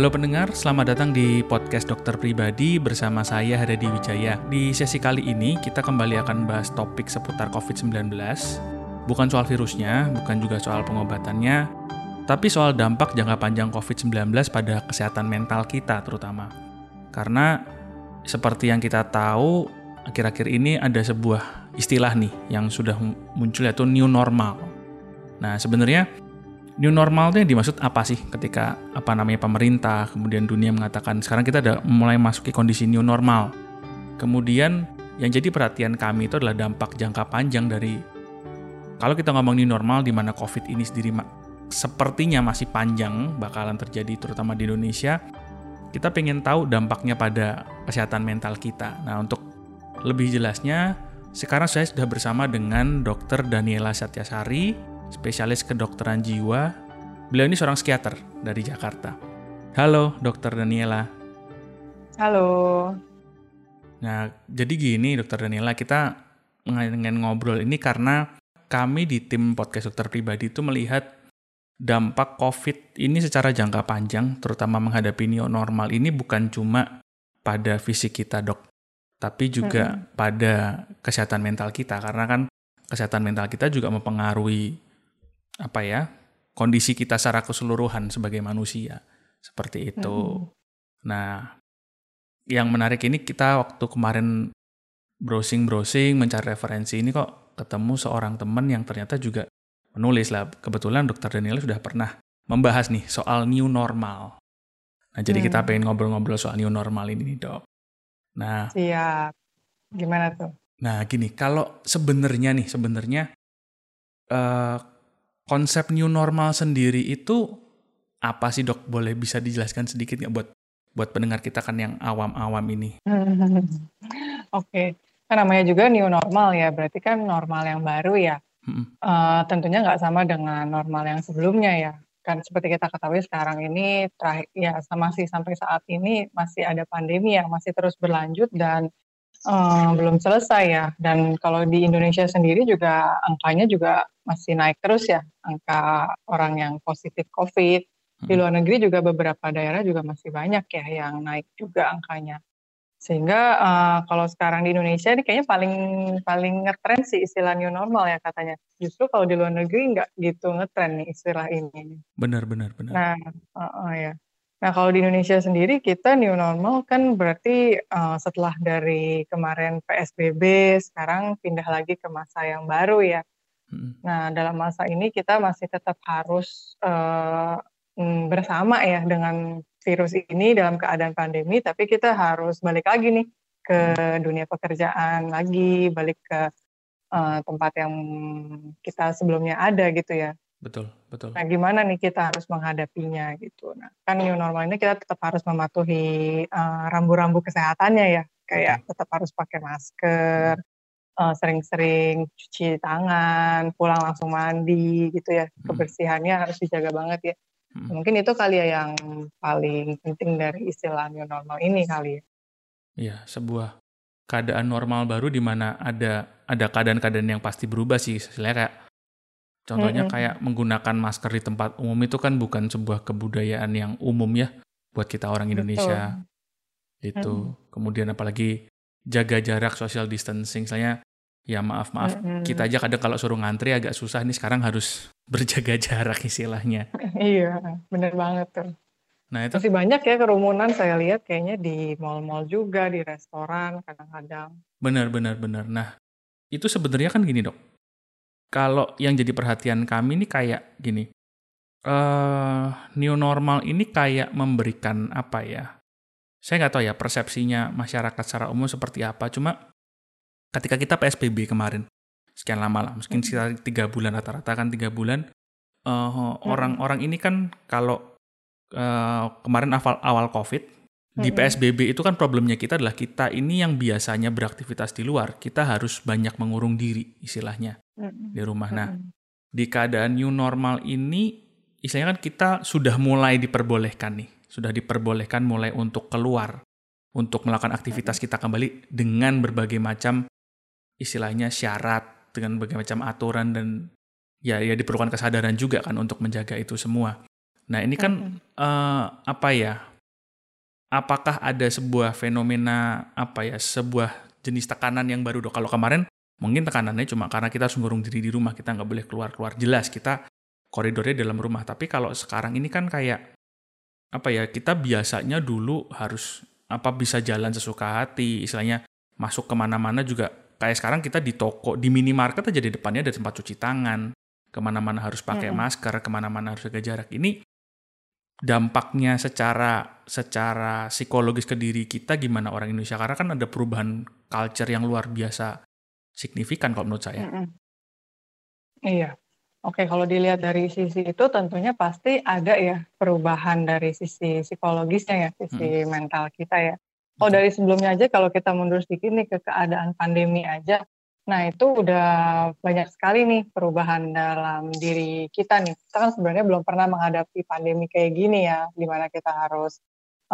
Halo 0.00 0.16
pendengar, 0.16 0.48
selamat 0.56 0.96
datang 0.96 1.12
di 1.12 1.44
podcast 1.44 1.84
dokter 1.84 2.16
pribadi 2.16 2.80
bersama 2.80 3.20
saya 3.20 3.60
Haryadi 3.60 3.84
Wijaya. 3.84 4.40
Di 4.48 4.72
sesi 4.72 4.96
kali 4.96 5.28
ini 5.28 5.60
kita 5.60 5.84
kembali 5.84 6.16
akan 6.24 6.48
bahas 6.48 6.72
topik 6.72 7.04
seputar 7.04 7.52
COVID-19. 7.52 8.08
Bukan 9.04 9.28
soal 9.28 9.44
virusnya, 9.44 10.08
bukan 10.08 10.40
juga 10.40 10.56
soal 10.56 10.88
pengobatannya, 10.88 11.68
tapi 12.24 12.48
soal 12.48 12.72
dampak 12.72 13.12
jangka 13.12 13.36
panjang 13.36 13.68
COVID-19 13.68 14.32
pada 14.48 14.80
kesehatan 14.88 15.28
mental 15.28 15.68
kita 15.68 16.00
terutama. 16.00 16.48
Karena 17.12 17.60
seperti 18.24 18.72
yang 18.72 18.80
kita 18.80 19.04
tahu, 19.04 19.68
akhir-akhir 20.08 20.48
ini 20.48 20.80
ada 20.80 21.04
sebuah 21.04 21.76
istilah 21.76 22.16
nih 22.16 22.32
yang 22.48 22.72
sudah 22.72 22.96
muncul 23.36 23.68
yaitu 23.68 23.84
new 23.84 24.08
normal. 24.08 24.56
Nah, 25.44 25.60
sebenarnya 25.60 26.08
New 26.78 26.94
normal 26.94 27.34
itu 27.34 27.42
yang 27.42 27.50
dimaksud 27.58 27.76
apa 27.82 28.06
sih 28.06 28.16
ketika 28.30 28.78
apa 28.94 29.12
namanya 29.12 29.42
pemerintah, 29.42 30.06
kemudian 30.12 30.46
dunia 30.46 30.70
mengatakan 30.70 31.18
sekarang 31.18 31.42
kita 31.42 31.58
udah 31.60 31.76
mulai 31.84 32.16
masuki 32.16 32.54
kondisi 32.54 32.86
new 32.86 33.02
normal. 33.02 33.50
Kemudian 34.16 34.86
yang 35.18 35.28
jadi 35.28 35.50
perhatian 35.50 35.98
kami 35.98 36.30
itu 36.30 36.38
adalah 36.40 36.56
dampak 36.56 36.96
jangka 36.96 37.28
panjang 37.28 37.68
dari 37.68 38.00
kalau 39.00 39.16
kita 39.16 39.32
ngomong 39.32 39.56
new 39.56 39.68
normal 39.68 40.04
di 40.04 40.12
mana 40.12 40.36
COVID 40.36 40.68
ini 40.68 40.84
sendiri 40.84 41.12
sepertinya 41.72 42.44
masih 42.44 42.68
panjang 42.68 43.32
bakalan 43.40 43.78
terjadi 43.78 44.18
terutama 44.20 44.52
di 44.52 44.68
Indonesia, 44.68 45.22
kita 45.94 46.10
pengen 46.12 46.42
tahu 46.44 46.66
dampaknya 46.66 47.16
pada 47.16 47.64
kesehatan 47.86 48.26
mental 48.26 48.58
kita. 48.58 49.00
Nah, 49.06 49.22
untuk 49.22 49.40
lebih 50.02 50.28
jelasnya, 50.28 50.98
sekarang 51.30 51.70
saya 51.70 51.86
sudah 51.86 52.04
bersama 52.10 52.50
dengan 52.50 53.06
Dr. 53.06 53.46
Daniela 53.46 53.94
Satyasari, 53.94 54.74
spesialis 55.10 55.66
kedokteran 55.66 56.22
jiwa. 56.22 56.72
Beliau 57.30 57.46
ini 57.46 57.58
seorang 57.58 57.78
psikiater 57.78 58.14
dari 58.42 58.62
Jakarta. 58.62 59.14
Halo, 59.74 60.18
Dokter 60.18 60.54
Daniela. 60.54 61.06
Halo. 62.18 62.90
Nah, 64.02 64.32
jadi 64.50 64.74
gini, 64.74 65.14
Dokter 65.18 65.46
Daniela, 65.46 65.74
kita 65.78 66.16
ingin 66.66 67.22
ngobrol 67.22 67.62
ini 67.62 67.78
karena 67.78 68.34
kami 68.70 69.06
di 69.06 69.26
tim 69.26 69.58
podcast 69.58 69.90
dokter 69.90 70.10
pribadi 70.10 70.50
itu 70.50 70.62
melihat 70.62 71.18
dampak 71.80 72.38
COVID 72.38 72.98
ini 73.02 73.18
secara 73.18 73.50
jangka 73.50 73.86
panjang, 73.86 74.38
terutama 74.38 74.78
menghadapi 74.78 75.26
new 75.26 75.46
normal 75.46 75.90
ini 75.90 76.10
bukan 76.14 76.50
cuma 76.50 77.02
pada 77.40 77.80
fisik 77.80 78.20
kita, 78.20 78.44
dok, 78.44 78.68
tapi 79.16 79.48
juga 79.48 79.84
mm 79.86 79.94
-hmm. 79.96 80.06
pada 80.18 80.54
kesehatan 81.00 81.40
mental 81.40 81.72
kita. 81.72 81.98
Karena 81.98 82.24
kan 82.28 82.40
kesehatan 82.90 83.22
mental 83.22 83.46
kita 83.48 83.70
juga 83.70 83.88
mempengaruhi 83.88 84.89
apa 85.60 85.80
ya 85.84 86.08
kondisi 86.56 86.96
kita 86.96 87.20
secara 87.20 87.44
keseluruhan 87.44 88.08
sebagai 88.08 88.40
manusia 88.40 89.04
seperti 89.40 89.92
itu. 89.92 90.16
Hmm. 90.36 90.52
Nah, 91.08 91.56
yang 92.44 92.68
menarik 92.68 93.00
ini 93.06 93.22
kita 93.22 93.60
waktu 93.60 93.84
kemarin 93.88 94.52
browsing-browsing 95.20 96.16
mencari 96.16 96.52
referensi 96.52 97.00
ini 97.00 97.12
kok 97.12 97.56
ketemu 97.56 97.94
seorang 97.96 98.40
teman 98.40 98.68
yang 98.68 98.84
ternyata 98.84 99.16
juga 99.16 99.48
menulis 99.96 100.32
lah. 100.32 100.48
Kebetulan 100.48 101.08
dokter 101.08 101.40
Daniel 101.40 101.60
sudah 101.60 101.80
pernah 101.80 102.10
membahas 102.48 102.92
nih 102.92 103.06
soal 103.08 103.46
new 103.48 103.68
normal. 103.68 104.40
Nah, 105.10 105.20
jadi 105.24 105.42
hmm. 105.42 105.46
kita 105.50 105.58
pengen 105.66 105.88
ngobrol-ngobrol 105.88 106.38
soal 106.38 106.60
new 106.60 106.70
normal 106.70 107.08
ini 107.10 107.34
nih, 107.34 107.38
Dok. 107.40 107.62
Nah, 108.38 108.70
siap. 108.70 109.32
Gimana 109.90 110.30
tuh? 110.34 110.54
Nah, 110.80 111.02
gini, 111.04 111.34
kalau 111.34 111.82
sebenarnya 111.82 112.54
nih, 112.54 112.66
sebenarnya 112.70 113.22
uh, 114.30 114.78
konsep 115.50 115.90
new 115.90 116.06
normal 116.06 116.54
sendiri 116.54 117.02
itu 117.02 117.50
apa 118.22 118.54
sih 118.54 118.62
dok? 118.62 118.86
Boleh 118.86 119.18
bisa 119.18 119.42
dijelaskan 119.42 119.90
sedikit 119.90 120.22
nggak 120.22 120.30
buat 120.30 120.48
buat 120.94 121.10
pendengar 121.10 121.42
kita 121.42 121.58
kan 121.58 121.74
yang 121.74 121.98
awam-awam 121.98 122.62
ini? 122.70 123.02
Oke, 123.10 123.74
okay. 124.54 124.88
kan 125.26 125.42
namanya 125.42 125.66
juga 125.66 125.90
new 125.90 126.06
normal 126.06 126.54
ya, 126.54 126.70
berarti 126.70 127.02
kan 127.02 127.18
normal 127.18 127.66
yang 127.66 127.82
baru 127.82 128.14
ya. 128.14 128.36
Hmm. 128.62 128.94
Uh, 129.02 129.42
tentunya 129.50 129.82
nggak 129.82 129.98
sama 129.98 130.22
dengan 130.22 130.70
normal 130.70 131.02
yang 131.10 131.20
sebelumnya 131.22 131.74
ya. 131.74 131.92
Kan 132.22 132.46
seperti 132.46 132.70
kita 132.78 132.86
ketahui 132.86 133.18
sekarang 133.26 133.58
ini 133.66 134.06
terakhir 134.14 134.46
ya 134.54 134.78
masih 134.94 135.26
sampai 135.26 135.58
saat 135.58 135.82
ini 135.90 136.30
masih 136.30 136.62
ada 136.62 136.86
pandemi 136.86 137.34
yang 137.34 137.50
masih 137.50 137.74
terus 137.74 137.98
berlanjut 137.98 138.52
dan 138.54 138.92
uh, 139.46 139.90
belum 139.96 140.20
selesai 140.20 140.64
ya. 140.68 140.84
Dan 140.98 141.36
kalau 141.40 141.64
di 141.64 141.84
Indonesia 141.86 142.26
sendiri 142.28 142.66
juga 142.68 143.20
angkanya 143.24 143.64
juga 143.70 144.04
masih 144.26 144.58
naik 144.58 144.80
terus 144.80 145.08
ya, 145.08 145.24
angka 145.44 146.12
orang 146.28 146.58
yang 146.58 146.74
positif 146.82 147.28
COVID. 147.32 147.82
Di 148.20 148.36
luar 148.36 148.52
negeri 148.52 148.84
juga 148.84 149.00
beberapa 149.00 149.48
daerah 149.48 149.80
juga 149.80 150.04
masih 150.04 150.28
banyak 150.28 150.68
ya 150.68 150.84
yang 150.84 151.24
naik 151.24 151.48
juga 151.56 151.88
angkanya. 151.88 152.36
Sehingga 153.00 153.56
uh, 153.56 153.98
kalau 154.04 154.28
sekarang 154.28 154.68
di 154.68 154.76
Indonesia 154.76 155.16
ini 155.16 155.24
kayaknya 155.24 155.48
paling 155.48 155.74
paling 156.20 156.68
ngetren 156.68 157.00
sih 157.00 157.24
istilah 157.24 157.56
new 157.56 157.72
normal 157.72 158.04
ya 158.12 158.20
katanya. 158.20 158.60
Justru 158.76 159.08
kalau 159.08 159.24
di 159.24 159.40
luar 159.40 159.56
negeri 159.56 159.96
nggak 159.96 160.20
gitu 160.20 160.52
ngetren 160.52 161.00
nih 161.00 161.08
istilah 161.08 161.48
ini. 161.48 161.96
Benar 162.12 162.44
benar 162.44 162.76
benar. 162.76 162.92
Nah, 162.92 163.16
uh, 163.56 163.64
uh, 163.64 163.92
ya. 163.96 164.12
Nah, 164.60 164.76
kalau 164.76 164.92
di 164.92 165.00
Indonesia 165.00 165.40
sendiri 165.40 165.80
kita 165.80 166.20
new 166.20 166.36
normal 166.36 166.84
kan 166.84 167.16
berarti 167.16 167.80
uh, 167.80 168.20
setelah 168.20 168.52
dari 168.60 169.24
kemarin 169.32 169.80
PSBB 169.88 170.76
sekarang 170.84 171.40
pindah 171.40 171.64
lagi 171.64 171.96
ke 171.96 172.12
masa 172.12 172.44
yang 172.44 172.68
baru 172.68 173.00
ya. 173.00 173.22
Hmm. 173.72 173.96
Nah, 174.04 174.28
dalam 174.36 174.60
masa 174.60 174.84
ini 174.84 175.08
kita 175.08 175.40
masih 175.40 175.64
tetap 175.64 175.96
harus 176.04 176.76
uh, 176.84 177.56
bersama 178.28 178.84
ya 178.84 179.00
dengan 179.04 179.64
virus 179.80 180.12
ini 180.12 180.52
dalam 180.52 180.76
keadaan 180.76 181.16
pandemi, 181.16 181.64
tapi 181.64 181.88
kita 181.88 182.12
harus 182.12 182.60
balik 182.60 182.84
lagi 182.84 183.16
nih 183.16 183.26
ke 183.64 183.96
hmm. 183.96 184.20
dunia 184.20 184.44
pekerjaan 184.44 185.32
lagi, 185.32 185.88
balik 185.88 186.20
ke 186.20 186.52
uh, 187.16 187.38
tempat 187.40 187.72
yang 187.80 187.92
kita 188.84 189.16
sebelumnya 189.16 189.56
ada 189.56 189.88
gitu 189.88 190.12
ya. 190.12 190.36
Betul, 190.60 190.92
betul. 191.08 191.32
Nah, 191.32 191.44
gimana 191.48 191.80
nih 191.88 191.96
kita 191.96 192.28
harus 192.28 192.44
menghadapinya 192.52 193.32
gitu. 193.40 193.72
Nah, 193.72 193.88
kan 194.04 194.20
new 194.20 194.36
normal 194.36 194.68
ini 194.68 194.76
kita 194.76 195.00
tetap 195.00 195.16
harus 195.24 195.40
mematuhi 195.48 196.44
uh, 196.52 196.84
rambu-rambu 196.92 197.40
kesehatannya 197.40 198.06
ya, 198.20 198.22
kayak 198.44 198.84
okay. 198.84 198.86
tetap 198.92 199.08
harus 199.08 199.32
pakai 199.32 199.58
masker, 199.64 200.60
uh, 201.16 201.32
sering-sering 201.32 202.28
cuci 202.28 202.76
tangan, 202.76 203.72
pulang 203.72 204.04
langsung 204.04 204.36
mandi 204.36 205.08
gitu 205.16 205.32
ya. 205.32 205.48
Hmm. 205.48 205.72
Kebersihannya 205.72 206.34
harus 206.36 206.60
dijaga 206.60 206.92
banget 206.92 207.20
ya. 207.32 207.34
Hmm. 207.72 208.04
Mungkin 208.04 208.20
itu 208.20 208.32
kali 208.36 208.60
ya 208.60 208.66
yang 208.84 208.92
paling 209.40 209.96
penting 210.04 210.36
dari 210.36 210.68
istilah 210.68 211.08
new 211.08 211.24
normal 211.24 211.56
ini 211.64 211.88
kali 211.88 212.20
ya. 212.20 212.22
Iya, 213.00 213.16
sebuah 213.24 213.80
keadaan 214.28 214.68
normal 214.68 215.08
baru 215.08 215.32
di 215.32 215.40
mana 215.40 215.80
ada 215.80 216.28
ada 216.44 216.66
keadaan-keadaan 216.68 217.38
yang 217.38 217.40
pasti 217.40 217.64
berubah 217.64 217.96
sih. 217.96 218.20
Istilahnya 218.20 218.68
kayak 218.68 218.74
Contohnya 219.68 220.04
mm 220.04 220.08
-hmm. 220.08 220.14
kayak 220.14 220.34
menggunakan 220.42 220.96
masker 220.96 221.30
di 221.30 221.42
tempat 221.44 221.70
umum 221.78 221.98
itu 222.02 222.16
kan 222.18 222.36
bukan 222.40 222.66
sebuah 222.66 223.06
kebudayaan 223.06 223.70
yang 223.76 223.92
umum 224.02 224.28
ya 224.34 224.50
buat 224.90 225.06
kita 225.06 225.30
orang 225.30 225.52
Indonesia. 225.52 226.20
Betul. 226.98 227.10
Itu. 227.10 227.34
Mm 227.34 227.44
-hmm. 227.46 227.68
Kemudian 227.70 228.08
apalagi 228.10 228.50
jaga 229.06 229.38
jarak 229.38 229.74
social 229.78 230.10
distancing. 230.10 230.66
Misalnya 230.66 231.04
ya 231.48 231.64
maaf 231.64 231.96
maaf 231.96 232.18
mm 232.18 232.22
-hmm. 232.22 232.42
kita 232.44 232.68
aja 232.68 232.78
kadang 232.82 233.00
kalau 233.00 233.16
suruh 233.16 233.38
ngantri 233.40 233.72
agak 233.72 233.96
susah 233.96 234.20
nih 234.22 234.36
sekarang 234.36 234.60
harus 234.60 235.08
berjaga 235.32 235.78
jarak 235.78 236.20
istilahnya. 236.24 236.90
iya, 237.16 237.60
bener 237.88 238.12
banget 238.16 238.48
tuh. 238.50 238.70
Nah 239.30 239.46
itu 239.46 239.62
masih 239.62 239.70
banyak 239.70 240.00
ya 240.02 240.14
kerumunan 240.18 240.74
saya 240.74 240.98
lihat 240.98 241.22
kayaknya 241.22 241.54
di 241.54 241.94
mall-mall 242.02 242.50
juga 242.50 242.90
di 242.90 243.06
restoran 243.06 243.78
kadang-kadang. 243.86 244.58
Benar 244.82 245.06
benar 245.14 245.38
benar. 245.38 245.70
Nah 245.70 245.94
itu 246.50 246.66
sebenarnya 246.66 247.14
kan 247.14 247.22
gini 247.22 247.46
dok 247.46 247.69
kalau 248.50 248.98
yang 248.98 249.14
jadi 249.14 249.30
perhatian 249.30 249.86
kami 249.86 250.18
ini 250.18 250.26
kayak 250.26 250.74
gini, 250.82 251.06
uh, 251.86 252.66
new 252.98 253.14
normal 253.14 253.62
ini 253.62 253.86
kayak 253.88 254.34
memberikan 254.34 255.08
apa 255.14 255.46
ya? 255.46 255.64
Saya 256.42 256.66
nggak 256.66 256.72
tahu 256.74 256.82
ya 256.82 256.94
persepsinya 256.98 257.70
masyarakat 257.70 258.22
secara 258.26 258.50
umum 258.50 258.66
seperti 258.66 259.06
apa. 259.06 259.30
Cuma 259.30 259.70
ketika 260.50 260.74
kita 260.74 260.98
PSBB 260.98 261.46
kemarin 261.46 261.86
sekian 262.34 262.58
lama 262.58 262.90
lah, 262.90 262.92
mungkin 262.98 263.22
sekitar 263.22 263.54
tiga 263.62 263.86
bulan 263.86 264.18
rata-rata 264.18 264.50
kan 264.52 264.66
tiga 264.68 264.90
bulan. 264.90 265.30
Orang-orang 266.44 267.00
uh, 267.00 267.06
ini 267.06 267.16
kan 267.16 267.54
kalau 267.70 268.02
uh, 268.74 269.24
kemarin 269.46 269.72
awal 269.78 269.96
awal 270.02 270.26
COVID 270.28 270.79
di 271.10 271.34
PSBB 271.34 271.90
itu 271.90 272.06
kan 272.06 272.14
problemnya 272.14 272.54
kita 272.54 272.78
adalah 272.78 272.94
kita 272.94 273.34
ini 273.34 273.66
yang 273.66 273.74
biasanya 273.74 274.30
beraktivitas 274.30 274.94
di 274.94 275.02
luar, 275.02 275.42
kita 275.42 275.66
harus 275.66 275.98
banyak 276.06 276.38
mengurung 276.38 276.78
diri 276.78 277.18
istilahnya 277.18 277.82
di 278.08 278.40
rumah. 278.46 278.70
Nah, 278.70 278.94
di 279.50 279.66
keadaan 279.66 280.14
new 280.14 280.30
normal 280.30 280.86
ini 280.86 281.42
istilahnya 281.82 282.14
kan 282.14 282.20
kita 282.22 282.48
sudah 282.62 282.94
mulai 282.94 283.42
diperbolehkan 283.42 284.22
nih, 284.22 284.28
sudah 284.46 284.70
diperbolehkan 284.70 285.42
mulai 285.42 285.74
untuk 285.74 286.06
keluar, 286.06 286.62
untuk 287.18 287.42
melakukan 287.42 287.74
aktivitas 287.74 288.22
kita 288.22 288.38
kembali 288.38 288.86
dengan 288.86 289.42
berbagai 289.42 289.82
macam 289.82 290.30
istilahnya 290.94 291.50
syarat, 291.50 292.30
dengan 292.30 292.62
berbagai 292.62 292.86
macam 292.86 293.02
aturan 293.02 293.50
dan 293.50 293.66
ya 294.40 294.62
ya 294.62 294.78
diperlukan 294.78 295.10
kesadaran 295.10 295.58
juga 295.58 295.82
kan 295.82 295.98
untuk 295.98 296.22
menjaga 296.22 296.54
itu 296.54 296.78
semua. 296.78 297.18
Nah 297.70 297.82
ini 297.82 297.98
kan 297.98 298.38
uh, 298.54 299.04
apa 299.26 299.50
ya? 299.50 299.89
Apakah 300.90 301.38
ada 301.38 301.66
sebuah 301.70 302.12
fenomena 302.18 303.10
apa 303.14 303.46
ya? 303.46 303.56
Sebuah 303.56 304.42
jenis 304.42 304.66
tekanan 304.66 305.06
yang 305.06 305.22
baru 305.22 305.38
dok? 305.38 305.54
Kalau 305.54 305.70
kemarin 305.70 306.10
mungkin 306.42 306.66
tekanannya 306.66 307.06
cuma 307.06 307.30
karena 307.30 307.46
kita 307.46 307.70
harus 307.70 307.78
ngurung 307.78 308.02
diri 308.02 308.18
di 308.18 308.30
rumah, 308.34 308.52
kita 308.58 308.74
nggak 308.74 308.88
boleh 308.90 309.04
keluar 309.06 309.30
keluar. 309.30 309.54
Jelas 309.54 309.86
kita 309.86 310.26
koridornya 310.66 311.22
dalam 311.22 311.38
rumah. 311.38 311.62
Tapi 311.62 311.86
kalau 311.86 312.10
sekarang 312.10 312.58
ini 312.58 312.66
kan 312.66 312.90
kayak 312.90 313.38
apa 314.10 314.28
ya? 314.34 314.50
Kita 314.50 314.74
biasanya 314.74 315.38
dulu 315.38 315.86
harus 315.94 316.42
apa 316.66 316.90
bisa 316.90 317.22
jalan 317.22 317.54
sesuka 317.54 318.02
hati, 318.02 318.42
istilahnya 318.42 318.82
masuk 319.14 319.46
ke 319.46 319.54
mana-mana 319.54 320.02
juga 320.02 320.30
kayak 320.60 320.76
sekarang 320.76 321.00
kita 321.00 321.18
di 321.24 321.32
toko, 321.34 321.74
di 321.74 321.88
minimarket 321.88 322.52
aja 322.52 322.60
di 322.60 322.70
depannya 322.70 323.00
ada 323.08 323.14
tempat 323.14 323.32
cuci 323.40 323.54
tangan, 323.56 324.12
ke 324.52 324.58
mana-mana 324.60 325.00
harus 325.00 325.24
pakai 325.24 325.48
hmm. 325.48 325.56
masker, 325.56 325.94
ke 326.04 326.08
mana-mana 326.12 326.52
harus 326.52 326.68
jaga 326.68 326.82
jarak. 326.84 327.08
Ini 327.08 327.40
dampaknya 328.40 329.20
secara 329.20 330.02
secara 330.08 330.88
psikologis 330.88 331.46
ke 331.46 331.54
diri 331.54 331.84
kita 331.86 332.16
gimana 332.16 332.50
orang 332.50 332.72
Indonesia 332.72 332.98
karena 332.98 333.14
kan 333.14 333.28
ada 333.36 333.46
perubahan 333.46 334.02
culture 334.26 334.70
yang 334.72 334.82
luar 334.88 335.06
biasa 335.12 335.60
signifikan 336.10 336.72
kalau 336.72 336.88
menurut 336.88 337.04
saya. 337.04 337.24
Mm 337.24 337.48
Iya. 338.80 339.12
Oke, 339.60 339.84
kalau 339.84 340.08
dilihat 340.08 340.40
dari 340.40 340.72
sisi 340.72 341.04
itu 341.04 341.24
tentunya 341.28 341.76
pasti 341.76 342.16
ada 342.16 342.56
ya 342.56 342.80
perubahan 342.96 343.68
dari 343.68 343.92
sisi 343.92 344.40
psikologisnya 344.40 345.28
ya, 345.28 345.30
sisi 345.36 345.84
hmm. 345.84 345.88
mental 345.92 346.32
kita 346.32 346.56
ya. 346.56 346.74
Kalau 347.20 347.28
dari 347.28 347.52
sebelumnya 347.52 347.92
aja 347.92 348.08
kalau 348.08 348.32
kita 348.32 348.56
mundur 348.56 348.80
sedikit 348.80 349.12
nih 349.12 349.28
ke 349.28 349.44
keadaan 349.44 349.92
pandemi 349.92 350.48
aja, 350.48 350.88
nah 351.30 351.46
itu 351.46 351.62
udah 351.86 352.10
banyak 352.58 352.90
sekali 352.90 353.22
nih 353.22 353.42
perubahan 353.54 354.10
dalam 354.10 354.74
diri 354.74 355.30
kita 355.30 355.62
nih. 355.62 355.78
Kita 355.78 355.96
kan 356.02 356.10
sebenarnya 356.10 356.42
belum 356.42 356.66
pernah 356.66 356.90
menghadapi 356.90 357.46
pandemi 357.46 357.86
kayak 357.86 358.10
gini 358.18 358.50
ya, 358.50 358.66
di 358.74 358.82
mana 358.82 359.06
kita 359.06 359.30
harus 359.30 359.78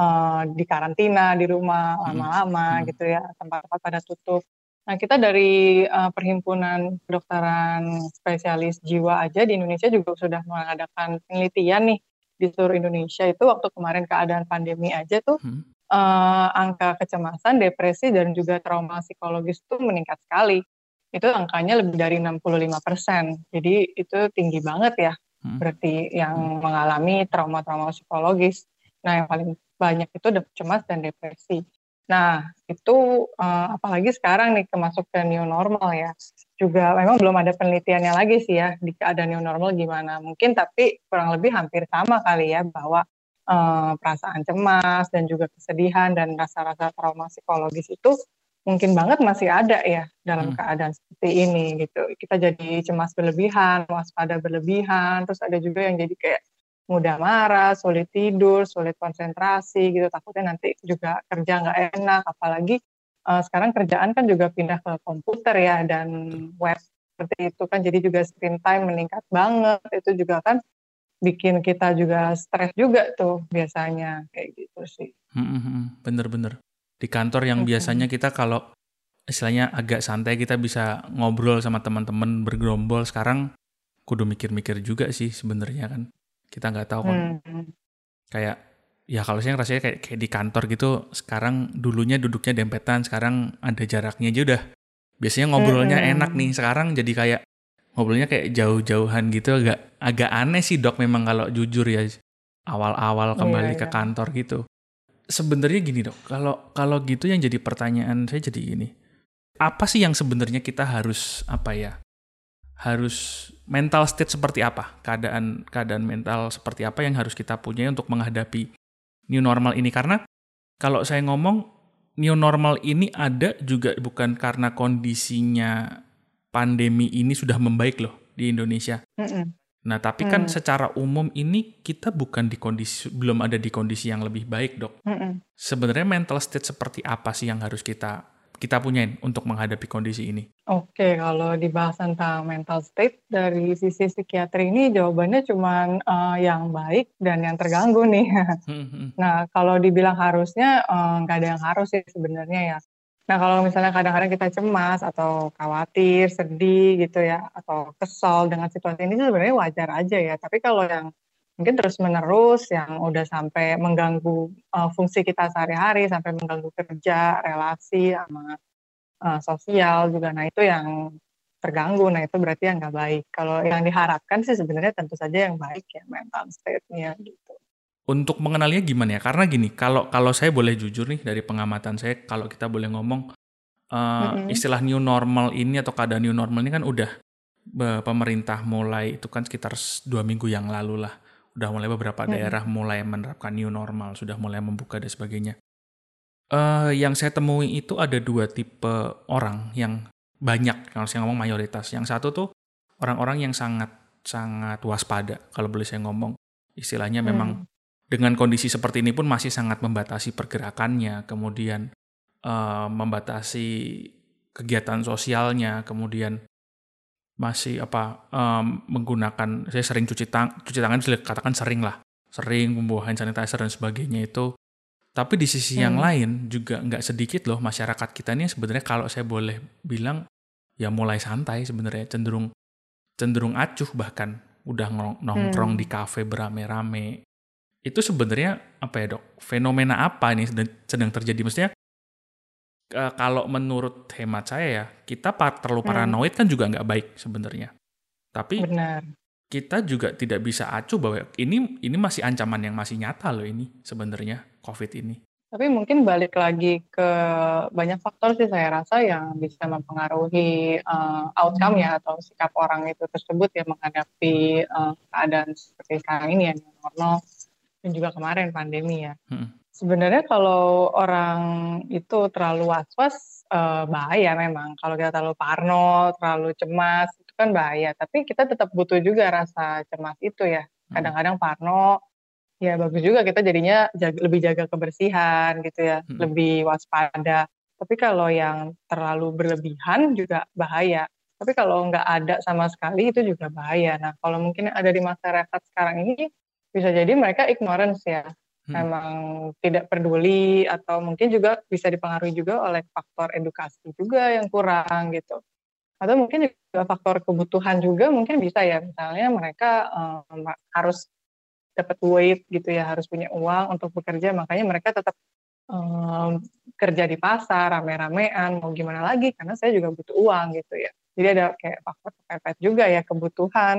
uh, 0.01 0.49
di 0.49 0.65
karantina 0.65 1.37
di 1.37 1.45
rumah 1.45 2.01
lama-lama 2.01 2.81
hmm. 2.81 2.85
gitu 2.89 3.05
ya, 3.05 3.21
tempat-tempat 3.37 3.79
pada 3.85 4.01
tutup. 4.01 4.41
Nah, 4.87 4.97
kita 4.97 5.19
dari 5.19 5.83
uh, 5.85 6.15
Perhimpunan 6.15 6.97
Kedokteran 7.05 8.07
Spesialis 8.17 8.79
Jiwa 8.81 9.21
aja 9.27 9.43
di 9.43 9.59
Indonesia 9.59 9.91
juga 9.91 10.17
sudah 10.17 10.41
mengadakan 10.47 11.21
penelitian 11.27 11.93
nih 11.93 11.99
di 12.37 12.47
seluruh 12.53 12.77
Indonesia 12.79 13.25
itu 13.27 13.43
waktu 13.45 13.67
kemarin 13.73 14.05
keadaan 14.05 14.45
pandemi 14.47 14.93
aja 14.95 15.19
tuh 15.21 15.43
hmm. 15.43 15.61
uh, 15.91 16.49
angka 16.55 16.97
kecemasan, 17.03 17.59
depresi 17.59 18.15
dan 18.15 18.33
juga 18.33 18.63
trauma 18.63 19.03
psikologis 19.03 19.61
itu 19.61 19.77
meningkat 19.83 20.17
sekali. 20.25 20.65
Itu 21.13 21.29
angkanya 21.31 21.81
lebih 21.81 21.97
dari 21.97 22.17
65 22.19 22.83
persen. 22.83 23.39
Jadi 23.51 23.97
itu 23.97 24.19
tinggi 24.33 24.61
banget 24.61 24.95
ya. 24.99 25.13
Hmm. 25.43 25.59
Berarti 25.63 26.11
yang 26.13 26.35
hmm. 26.35 26.61
mengalami 26.63 27.17
trauma-trauma 27.31 27.95
psikologis. 27.95 28.67
Nah, 29.07 29.23
yang 29.23 29.27
paling 29.31 29.51
banyak 29.77 30.09
itu 30.11 30.29
cemas 30.57 30.83
dan 30.89 31.05
depresi. 31.05 31.63
Nah, 32.07 32.55
itu 32.71 33.27
uh, 33.35 33.67
apalagi 33.75 34.15
sekarang 34.15 34.55
nih 34.55 34.67
kemasuk 34.71 35.11
ke 35.11 35.27
new 35.27 35.43
normal 35.43 35.91
ya. 35.91 36.15
Juga 36.55 36.95
memang 36.95 37.19
belum 37.19 37.35
ada 37.35 37.53
penelitiannya 37.53 38.13
lagi 38.15 38.39
sih 38.47 38.57
ya 38.57 38.79
di 38.79 38.95
keadaan 38.95 39.35
new 39.35 39.43
normal 39.43 39.75
gimana. 39.75 40.23
Mungkin 40.23 40.55
tapi 40.55 41.03
kurang 41.11 41.35
lebih 41.35 41.51
hampir 41.51 41.85
sama 41.91 42.23
kali 42.23 42.55
ya 42.55 42.63
bahwa 42.63 43.03
uh, 43.51 43.93
perasaan 43.99 44.47
cemas 44.47 45.11
dan 45.11 45.27
juga 45.27 45.51
kesedihan 45.51 46.15
dan 46.15 46.39
rasa-rasa 46.39 46.95
trauma 46.95 47.27
psikologis 47.27 47.91
itu 47.91 48.15
mungkin 48.67 48.99
banget 48.99 49.23
masih 49.23 49.47
ada 49.47 49.79
ya 49.87 50.11
dalam 50.27 50.51
hmm. 50.51 50.59
keadaan 50.59 50.93
seperti 50.93 51.29
ini 51.47 51.65
gitu. 51.87 52.03
Kita 52.19 52.35
jadi 52.35 52.83
cemas 52.83 53.15
berlebihan, 53.15 53.87
waspada 53.87 54.43
berlebihan, 54.43 55.23
terus 55.23 55.39
ada 55.39 55.63
juga 55.63 55.87
yang 55.87 55.97
jadi 56.03 56.15
kayak 56.19 56.43
mudah 56.91 57.17
marah, 57.19 57.79
sulit 57.79 58.11
tidur, 58.11 58.67
sulit 58.67 58.99
konsentrasi 58.99 59.95
gitu. 59.95 60.11
Takutnya 60.11 60.51
nanti 60.51 60.75
juga 60.83 61.23
kerja 61.31 61.63
nggak 61.63 61.79
enak, 61.95 62.23
apalagi 62.27 62.83
uh, 63.31 63.43
sekarang 63.47 63.71
kerjaan 63.71 64.11
kan 64.19 64.27
juga 64.27 64.51
pindah 64.51 64.83
ke 64.83 64.93
komputer 65.07 65.55
ya 65.63 65.87
dan 65.87 66.09
web 66.59 66.79
seperti 67.15 67.55
itu 67.55 67.63
kan. 67.71 67.81
Jadi 67.87 67.99
juga 68.03 68.21
screen 68.27 68.59
time 68.59 68.91
meningkat 68.91 69.23
banget. 69.31 69.79
Itu 69.95 70.19
juga 70.19 70.43
kan 70.43 70.59
bikin 71.23 71.63
kita 71.63 71.95
juga 71.95 72.35
stres 72.35 72.75
juga 72.75 73.15
tuh 73.15 73.47
biasanya 73.47 74.27
kayak 74.35 74.59
gitu 74.59 74.83
sih. 74.91 75.11
Hmm, 75.33 75.55
hmm, 75.55 75.63
hmm. 75.63 75.85
Bener-bener. 76.03 76.59
Di 76.97 77.07
kantor 77.13 77.45
yang 77.45 77.61
hmm. 77.65 77.69
biasanya 77.69 78.07
kita 78.09 78.33
kalau 78.33 78.65
istilahnya 79.27 79.69
agak 79.75 80.01
santai 80.01 80.39
kita 80.39 80.55
bisa 80.57 81.03
ngobrol 81.11 81.59
sama 81.59 81.83
teman-teman 81.83 82.47
bergerombol 82.47 83.03
sekarang 83.03 83.53
kudu 84.07 84.23
mikir-mikir 84.23 84.79
juga 84.87 85.11
sih 85.11 85.35
sebenarnya 85.35 85.91
kan 85.91 86.03
kita 86.47 86.71
nggak 86.71 86.89
tahu 86.89 87.03
kan 87.11 87.19
hmm. 87.43 87.65
kayak 88.31 88.57
ya 89.11 89.27
kalau 89.27 89.43
saya 89.43 89.59
rasanya 89.59 89.83
kayak, 89.83 89.99
kayak 89.99 90.19
di 90.23 90.29
kantor 90.31 90.63
gitu 90.71 90.91
sekarang 91.11 91.75
dulunya 91.75 92.23
duduknya 92.23 92.55
dempetan 92.55 93.03
sekarang 93.03 93.59
ada 93.59 93.83
jaraknya 93.83 94.31
aja 94.31 94.41
udah 94.47 94.63
biasanya 95.19 95.47
ngobrolnya 95.51 95.99
hmm. 95.99 96.11
enak 96.17 96.31
nih 96.39 96.49
sekarang 96.55 96.95
jadi 96.95 97.13
kayak 97.13 97.41
ngobrolnya 97.99 98.31
kayak 98.31 98.55
jauh-jauhan 98.55 99.35
gitu 99.35 99.59
agak 99.59 99.99
agak 99.99 100.31
aneh 100.31 100.63
sih 100.63 100.79
dok 100.79 101.03
memang 101.03 101.27
kalau 101.27 101.51
jujur 101.51 101.87
ya 101.91 102.07
awal-awal 102.67 103.35
iya, 103.35 103.39
kembali 103.43 103.73
yeah, 103.75 103.81
ke 103.81 103.87
kantor 103.91 104.29
gitu 104.39 104.59
sebenarnya 105.27 105.81
gini 105.83 106.01
dok 106.07 106.17
kalau 106.27 106.71
kalau 106.73 107.03
gitu 107.03 107.27
yang 107.27 107.43
jadi 107.43 107.59
pertanyaan 107.59 108.27
saya 108.31 108.47
jadi 108.47 108.61
ini 108.79 108.89
apa 109.59 109.85
sih 109.89 110.05
yang 110.05 110.13
sebenarnya 110.13 110.61
kita 110.63 110.87
harus 110.87 111.43
apa 111.51 111.73
ya 111.75 111.93
harus 112.77 113.49
mental 113.65 114.05
state 114.05 114.31
seperti 114.31 114.61
apa 114.61 115.01
keadaan 115.01 115.65
keadaan 115.67 116.05
mental 116.05 116.53
seperti 116.53 116.85
apa 116.85 117.03
yang 117.03 117.17
harus 117.17 117.33
kita 117.33 117.57
punya 117.57 117.89
untuk 117.89 118.07
menghadapi 118.07 118.71
new 119.33 119.41
normal 119.43 119.73
ini 119.75 119.89
karena 119.89 120.23
kalau 120.77 121.01
saya 121.03 121.25
ngomong 121.25 121.65
new 122.21 122.37
normal 122.37 122.81
ini 122.85 123.09
ada 123.13 123.57
juga 123.65 123.97
bukan 123.97 124.37
karena 124.37 124.73
kondisinya 124.77 126.05
pandemi 126.53 127.13
ini 127.13 127.37
sudah 127.37 127.61
membaik 127.61 128.01
loh 128.01 128.17
di 128.33 128.53
Indonesia. 128.53 129.05
Mm 129.21 129.29
-mm. 129.29 129.45
Nah, 129.87 130.03
tapi 130.03 130.27
kan 130.27 130.45
mm. 130.45 130.51
secara 130.51 130.91
umum 130.99 131.31
ini 131.39 131.79
kita 131.79 132.11
bukan 132.11 132.51
di 132.51 132.59
kondisi 132.59 133.07
belum 133.07 133.39
ada 133.47 133.55
di 133.55 133.71
kondisi 133.71 134.11
yang 134.11 134.27
lebih 134.27 134.43
baik, 134.51 134.83
Dok. 134.83 135.07
Mm 135.07 135.17
-mm. 135.17 135.33
Sebenarnya 135.55 136.03
mental 136.03 136.43
state 136.43 136.67
seperti 136.67 137.07
apa 137.07 137.31
sih 137.31 137.47
yang 137.47 137.63
harus 137.63 137.87
kita 137.87 138.37
kita 138.57 138.81
punyain 138.81 139.21
untuk 139.21 139.45
menghadapi 139.45 139.85
kondisi 139.87 140.33
ini? 140.33 140.49
Oke, 140.67 141.15
kalau 141.21 141.55
dibahas 141.55 142.01
tentang 142.01 142.49
mental 142.49 142.81
state 142.81 143.23
dari 143.29 143.77
sisi 143.77 144.09
psikiatri 144.09 144.73
ini 144.73 144.91
jawabannya 144.91 145.45
cuma 145.45 146.01
uh, 146.03 146.37
yang 146.41 146.73
baik 146.73 147.13
dan 147.21 147.45
yang 147.45 147.57
terganggu 147.61 148.03
nih. 148.09 148.27
Hmm, 148.67 148.89
hmm. 148.89 149.09
nah, 149.21 149.47
kalau 149.53 149.79
dibilang 149.79 150.17
harusnya 150.17 150.83
uh, 150.89 151.23
nggak 151.23 151.37
ada 151.39 151.49
yang 151.55 151.63
harus 151.63 151.93
sih 151.93 152.03
sebenarnya 152.09 152.61
ya. 152.75 152.79
Nah, 153.27 153.37
kalau 153.43 153.67
misalnya 153.67 153.91
kadang-kadang 153.91 154.31
kita 154.31 154.47
cemas 154.55 155.03
atau 155.03 155.51
khawatir, 155.59 156.31
sedih 156.31 156.95
gitu 157.03 157.19
ya, 157.27 157.51
atau 157.51 157.91
kesal 157.99 158.47
dengan 158.47 158.71
situasi 158.71 159.03
ini 159.03 159.19
sebenarnya 159.19 159.55
wajar 159.59 159.89
aja 159.99 160.19
ya. 160.23 160.35
Tapi 160.39 160.63
kalau 160.63 160.87
yang 160.87 161.11
mungkin 161.59 161.75
terus 161.75 161.99
menerus 161.99 162.71
yang 162.71 163.03
udah 163.03 163.27
sampai 163.27 163.75
mengganggu 163.83 164.53
uh, 164.77 164.89
fungsi 164.95 165.27
kita 165.27 165.51
sehari-hari 165.51 166.07
sampai 166.07 166.37
mengganggu 166.39 166.71
kerja 166.71 167.43
relasi 167.43 168.13
sama 168.15 168.61
uh, 169.25 169.41
sosial 169.41 170.13
juga 170.13 170.31
nah 170.37 170.45
itu 170.47 170.61
yang 170.63 171.17
terganggu. 171.59 172.07
Nah 172.13 172.23
itu 172.29 172.37
berarti 172.39 172.65
yang 172.71 172.79
nggak 172.79 172.95
baik. 172.95 173.25
Kalau 173.33 173.65
yang 173.65 173.83
diharapkan 173.83 174.45
sih 174.47 174.55
sebenarnya 174.55 174.93
tentu 174.95 175.17
saja 175.19 175.49
yang 175.51 175.57
baik 175.59 175.83
ya 175.91 176.05
mental 176.07 176.47
state-nya 176.53 177.17
gitu 177.19 177.56
untuk 178.07 178.39
mengenalnya 178.39 178.83
gimana 178.87 179.19
ya 179.19 179.21
karena 179.23 179.45
gini 179.51 179.75
kalau 179.75 180.07
kalau 180.11 180.31
saya 180.31 180.55
boleh 180.55 180.79
jujur 180.79 181.11
nih 181.11 181.27
dari 181.27 181.43
pengamatan 181.43 181.99
saya 181.99 182.23
kalau 182.23 182.47
kita 182.47 182.71
boleh 182.71 182.87
ngomong 182.87 183.35
uh, 183.91 183.95
mm-hmm. 183.95 184.47
istilah 184.55 184.79
new 184.79 185.03
normal 185.03 185.51
ini 185.51 185.83
atau 185.83 185.91
keadaan 185.91 186.23
new 186.23 186.35
normal 186.35 186.63
ini 186.63 186.71
kan 186.71 186.87
udah 186.87 187.11
pemerintah 188.07 188.63
mulai 188.63 189.19
itu 189.19 189.27
kan 189.27 189.43
sekitar 189.43 189.75
dua 190.07 190.23
minggu 190.23 190.47
yang 190.47 190.71
lalu 190.71 191.03
lah 191.03 191.19
udah 191.57 191.69
mulai 191.73 191.89
beberapa 191.89 192.29
hmm. 192.29 192.31
daerah 192.37 192.63
mulai 192.69 193.01
menerapkan 193.01 193.57
new 193.57 193.73
normal, 193.73 194.13
sudah 194.13 194.37
mulai 194.37 194.61
membuka 194.61 195.01
dan 195.01 195.09
sebagainya. 195.09 195.57
Uh, 196.47 196.95
yang 196.95 197.17
saya 197.19 197.35
temui 197.35 197.75
itu 197.75 197.99
ada 197.99 198.21
dua 198.21 198.47
tipe 198.47 199.17
orang 199.27 199.73
yang 199.73 200.07
banyak, 200.39 200.93
kalau 200.93 201.09
saya 201.09 201.25
ngomong 201.25 201.49
mayoritas. 201.49 201.91
Yang 201.97 202.13
satu 202.13 202.29
tuh 202.31 202.49
orang-orang 203.01 203.49
yang 203.49 203.57
sangat 203.57 203.89
sangat 204.23 204.85
waspada, 204.85 205.41
kalau 205.51 205.73
boleh 205.73 205.89
saya 205.89 206.05
ngomong. 206.05 206.37
Istilahnya 206.77 207.25
hmm. 207.25 207.29
memang 207.33 207.51
dengan 208.07 208.39
kondisi 208.39 208.71
seperti 208.71 209.03
ini 209.03 209.11
pun 209.11 209.27
masih 209.27 209.51
sangat 209.51 209.83
membatasi 209.83 210.33
pergerakannya, 210.33 211.27
kemudian 211.27 211.91
uh, 212.47 212.87
membatasi 212.87 213.69
kegiatan 214.55 215.03
sosialnya, 215.03 215.83
kemudian 215.83 216.41
masih 217.37 217.85
apa 217.85 218.27
um, 218.33 218.81
menggunakan 218.89 219.69
saya 219.69 219.85
sering 219.85 220.09
cuci 220.09 220.33
tang 220.33 220.57
cuci 220.65 220.81
tangan 220.81 221.05
bisa 221.05 221.21
katakan 221.21 221.53
sering 221.53 221.85
lah 221.85 222.01
sering 222.33 222.73
membawa 222.73 223.13
hand 223.13 223.21
sanitizer 223.21 223.61
dan 223.61 223.69
sebagainya 223.69 224.25
itu 224.25 224.57
tapi 225.13 225.37
di 225.37 225.45
sisi 225.45 225.77
hmm. 225.77 225.85
yang 225.85 225.97
lain 226.01 226.31
juga 226.49 226.81
nggak 226.81 227.05
sedikit 227.05 227.45
loh 227.53 227.61
masyarakat 227.61 228.09
kita 228.17 228.33
ini 228.33 228.49
sebenarnya 228.49 228.81
kalau 228.81 229.05
saya 229.13 229.29
boleh 229.29 229.61
bilang 229.85 230.25
ya 230.81 230.89
mulai 230.89 231.21
santai 231.21 231.69
sebenarnya 231.69 232.17
cenderung 232.17 232.49
cenderung 233.21 233.53
acuh 233.53 233.93
bahkan 233.93 234.41
udah 234.67 234.89
nongkrong 235.23 235.79
hmm. 235.79 235.81
di 235.81 235.87
kafe 235.87 236.27
berame-rame. 236.27 237.23
Itu 237.87 238.03
sebenarnya 238.03 238.83
apa 238.83 238.97
ya 238.99 239.07
dok? 239.15 239.23
Fenomena 239.39 240.03
apa 240.03 240.35
ini 240.35 240.43
sedang 240.91 241.11
terjadi? 241.15 241.39
Maksudnya 241.47 241.71
kalau 242.91 243.47
menurut 243.47 244.11
hemat 244.19 244.51
saya 244.51 244.67
ya, 244.67 244.85
kita 245.07 245.31
terlalu 245.63 245.87
hmm. 245.87 245.91
paranoid 245.95 246.33
hmm. 246.35 246.39
kan 246.43 246.47
juga 246.51 246.65
nggak 246.67 246.87
baik 246.87 247.07
sebenarnya. 247.15 247.71
Tapi 248.35 248.67
Benar. 248.67 249.07
kita 249.47 249.87
juga 249.87 250.11
tidak 250.19 250.43
bisa 250.43 250.67
acuh 250.67 250.99
bahwa 250.99 251.31
ini 251.39 251.79
ini 251.79 251.97
masih 251.97 252.27
ancaman 252.27 252.67
yang 252.67 252.75
masih 252.75 252.99
nyata 252.99 253.31
loh 253.31 253.47
ini 253.47 253.71
sebenarnya 253.87 254.43
COVID 254.67 254.91
ini. 254.99 255.23
Tapi 255.47 255.71
mungkin 255.71 256.03
balik 256.03 256.35
lagi 256.35 256.83
ke 256.91 257.09
banyak 257.71 258.03
faktor 258.03 258.35
sih 258.35 258.51
saya 258.51 258.83
rasa 258.83 258.99
yang 258.99 259.39
bisa 259.39 259.63
mempengaruhi 259.71 260.83
uh, 260.83 261.31
outcome 261.39 261.79
ya 261.79 262.03
atau 262.03 262.19
sikap 262.19 262.51
orang 262.59 262.91
itu 262.91 263.07
tersebut 263.07 263.55
ya 263.55 263.63
menghadapi 263.63 264.67
uh, 264.67 264.99
keadaan 265.15 265.55
seperti 265.55 266.03
sekarang 266.03 266.35
ini 266.35 266.51
ya 266.51 266.55
normal 266.83 267.23
dan 267.87 267.95
juga 267.95 268.11
kemarin 268.11 268.51
pandemi 268.51 269.07
ya. 269.07 269.15
Hmm. 269.31 269.55
Sebenarnya 269.71 270.27
kalau 270.27 270.91
orang 270.91 271.39
itu 271.87 272.27
terlalu 272.35 272.67
was-was 272.67 273.47
uh, 273.55 273.87
bahaya 273.87 274.35
memang. 274.35 274.75
Kalau 274.83 274.99
kita 274.99 275.15
terlalu 275.15 275.39
parno, 275.39 276.11
terlalu 276.19 276.51
cemas 276.59 277.15
itu 277.15 277.33
kan 277.39 277.55
bahaya. 277.55 277.95
Tapi 277.95 278.27
kita 278.27 278.51
tetap 278.51 278.75
butuh 278.75 278.99
juga 278.99 279.31
rasa 279.31 279.87
cemas 279.87 280.19
itu 280.19 280.43
ya. 280.43 280.67
Kadang-kadang 280.91 281.39
parno 281.39 282.03
Ya 282.57 282.81
bagus 282.81 283.05
juga 283.05 283.21
kita 283.21 283.45
jadinya 283.45 283.85
jaga, 283.93 284.17
lebih 284.17 284.41
jaga 284.41 284.65
kebersihan 284.65 285.61
gitu 285.61 285.81
ya, 285.85 286.01
hmm. 286.01 286.17
lebih 286.25 286.65
waspada. 286.65 287.45
Tapi 287.77 287.95
kalau 288.01 288.33
yang 288.33 288.73
terlalu 288.89 289.29
berlebihan 289.37 290.17
juga 290.17 290.49
bahaya. 290.57 291.05
Tapi 291.37 291.53
kalau 291.53 291.85
nggak 291.93 292.01
ada 292.01 292.41
sama 292.41 292.65
sekali 292.73 293.13
itu 293.13 293.21
juga 293.21 293.53
bahaya. 293.53 294.01
Nah 294.01 294.17
kalau 294.25 294.41
mungkin 294.41 294.73
ada 294.73 294.89
di 294.89 295.05
masyarakat 295.05 295.61
sekarang 295.69 296.01
ini 296.09 296.33
bisa 296.77 296.93
jadi 296.93 297.09
mereka 297.17 297.49
ignorance 297.49 298.05
ya, 298.05 298.29
hmm. 298.69 298.73
memang 298.77 299.13
tidak 299.65 299.89
peduli 299.89 300.69
atau 300.69 301.01
mungkin 301.01 301.33
juga 301.33 301.65
bisa 301.65 301.89
dipengaruhi 301.89 302.37
juga 302.37 302.61
oleh 302.61 302.85
faktor 302.93 303.33
edukasi 303.33 303.97
juga 303.97 304.37
yang 304.37 304.53
kurang 304.53 305.17
gitu. 305.17 305.41
Atau 305.97 306.21
mungkin 306.21 306.53
juga 306.53 306.85
faktor 306.85 307.25
kebutuhan 307.25 307.81
juga 307.81 308.13
mungkin 308.13 308.37
bisa 308.37 308.61
ya, 308.61 308.85
misalnya 308.85 309.33
mereka 309.33 309.89
um, 309.89 310.45
harus 310.77 311.09
dapat 311.77 311.97
duit 312.01 312.39
gitu 312.49 312.73
ya 312.73 312.89
harus 312.89 313.05
punya 313.05 313.29
uang 313.29 313.77
untuk 313.77 313.93
bekerja 313.93 314.33
makanya 314.33 314.65
mereka 314.65 314.97
tetap 314.97 315.13
um, 315.69 316.41
kerja 316.73 317.05
di 317.05 317.21
pasar 317.21 317.77
rame-ramean 317.77 318.65
mau 318.65 318.73
gimana 318.73 319.05
lagi 319.05 319.37
karena 319.37 319.53
saya 319.61 319.77
juga 319.77 319.93
butuh 319.93 320.17
uang 320.17 320.57
gitu 320.57 320.75
ya 320.81 320.91
jadi 321.13 321.29
ada 321.37 321.45
kayak 321.61 321.85
faktor 321.85 322.13
kepepet 322.17 322.57
juga 322.65 322.85
ya 322.89 323.01
kebutuhan 323.05 323.77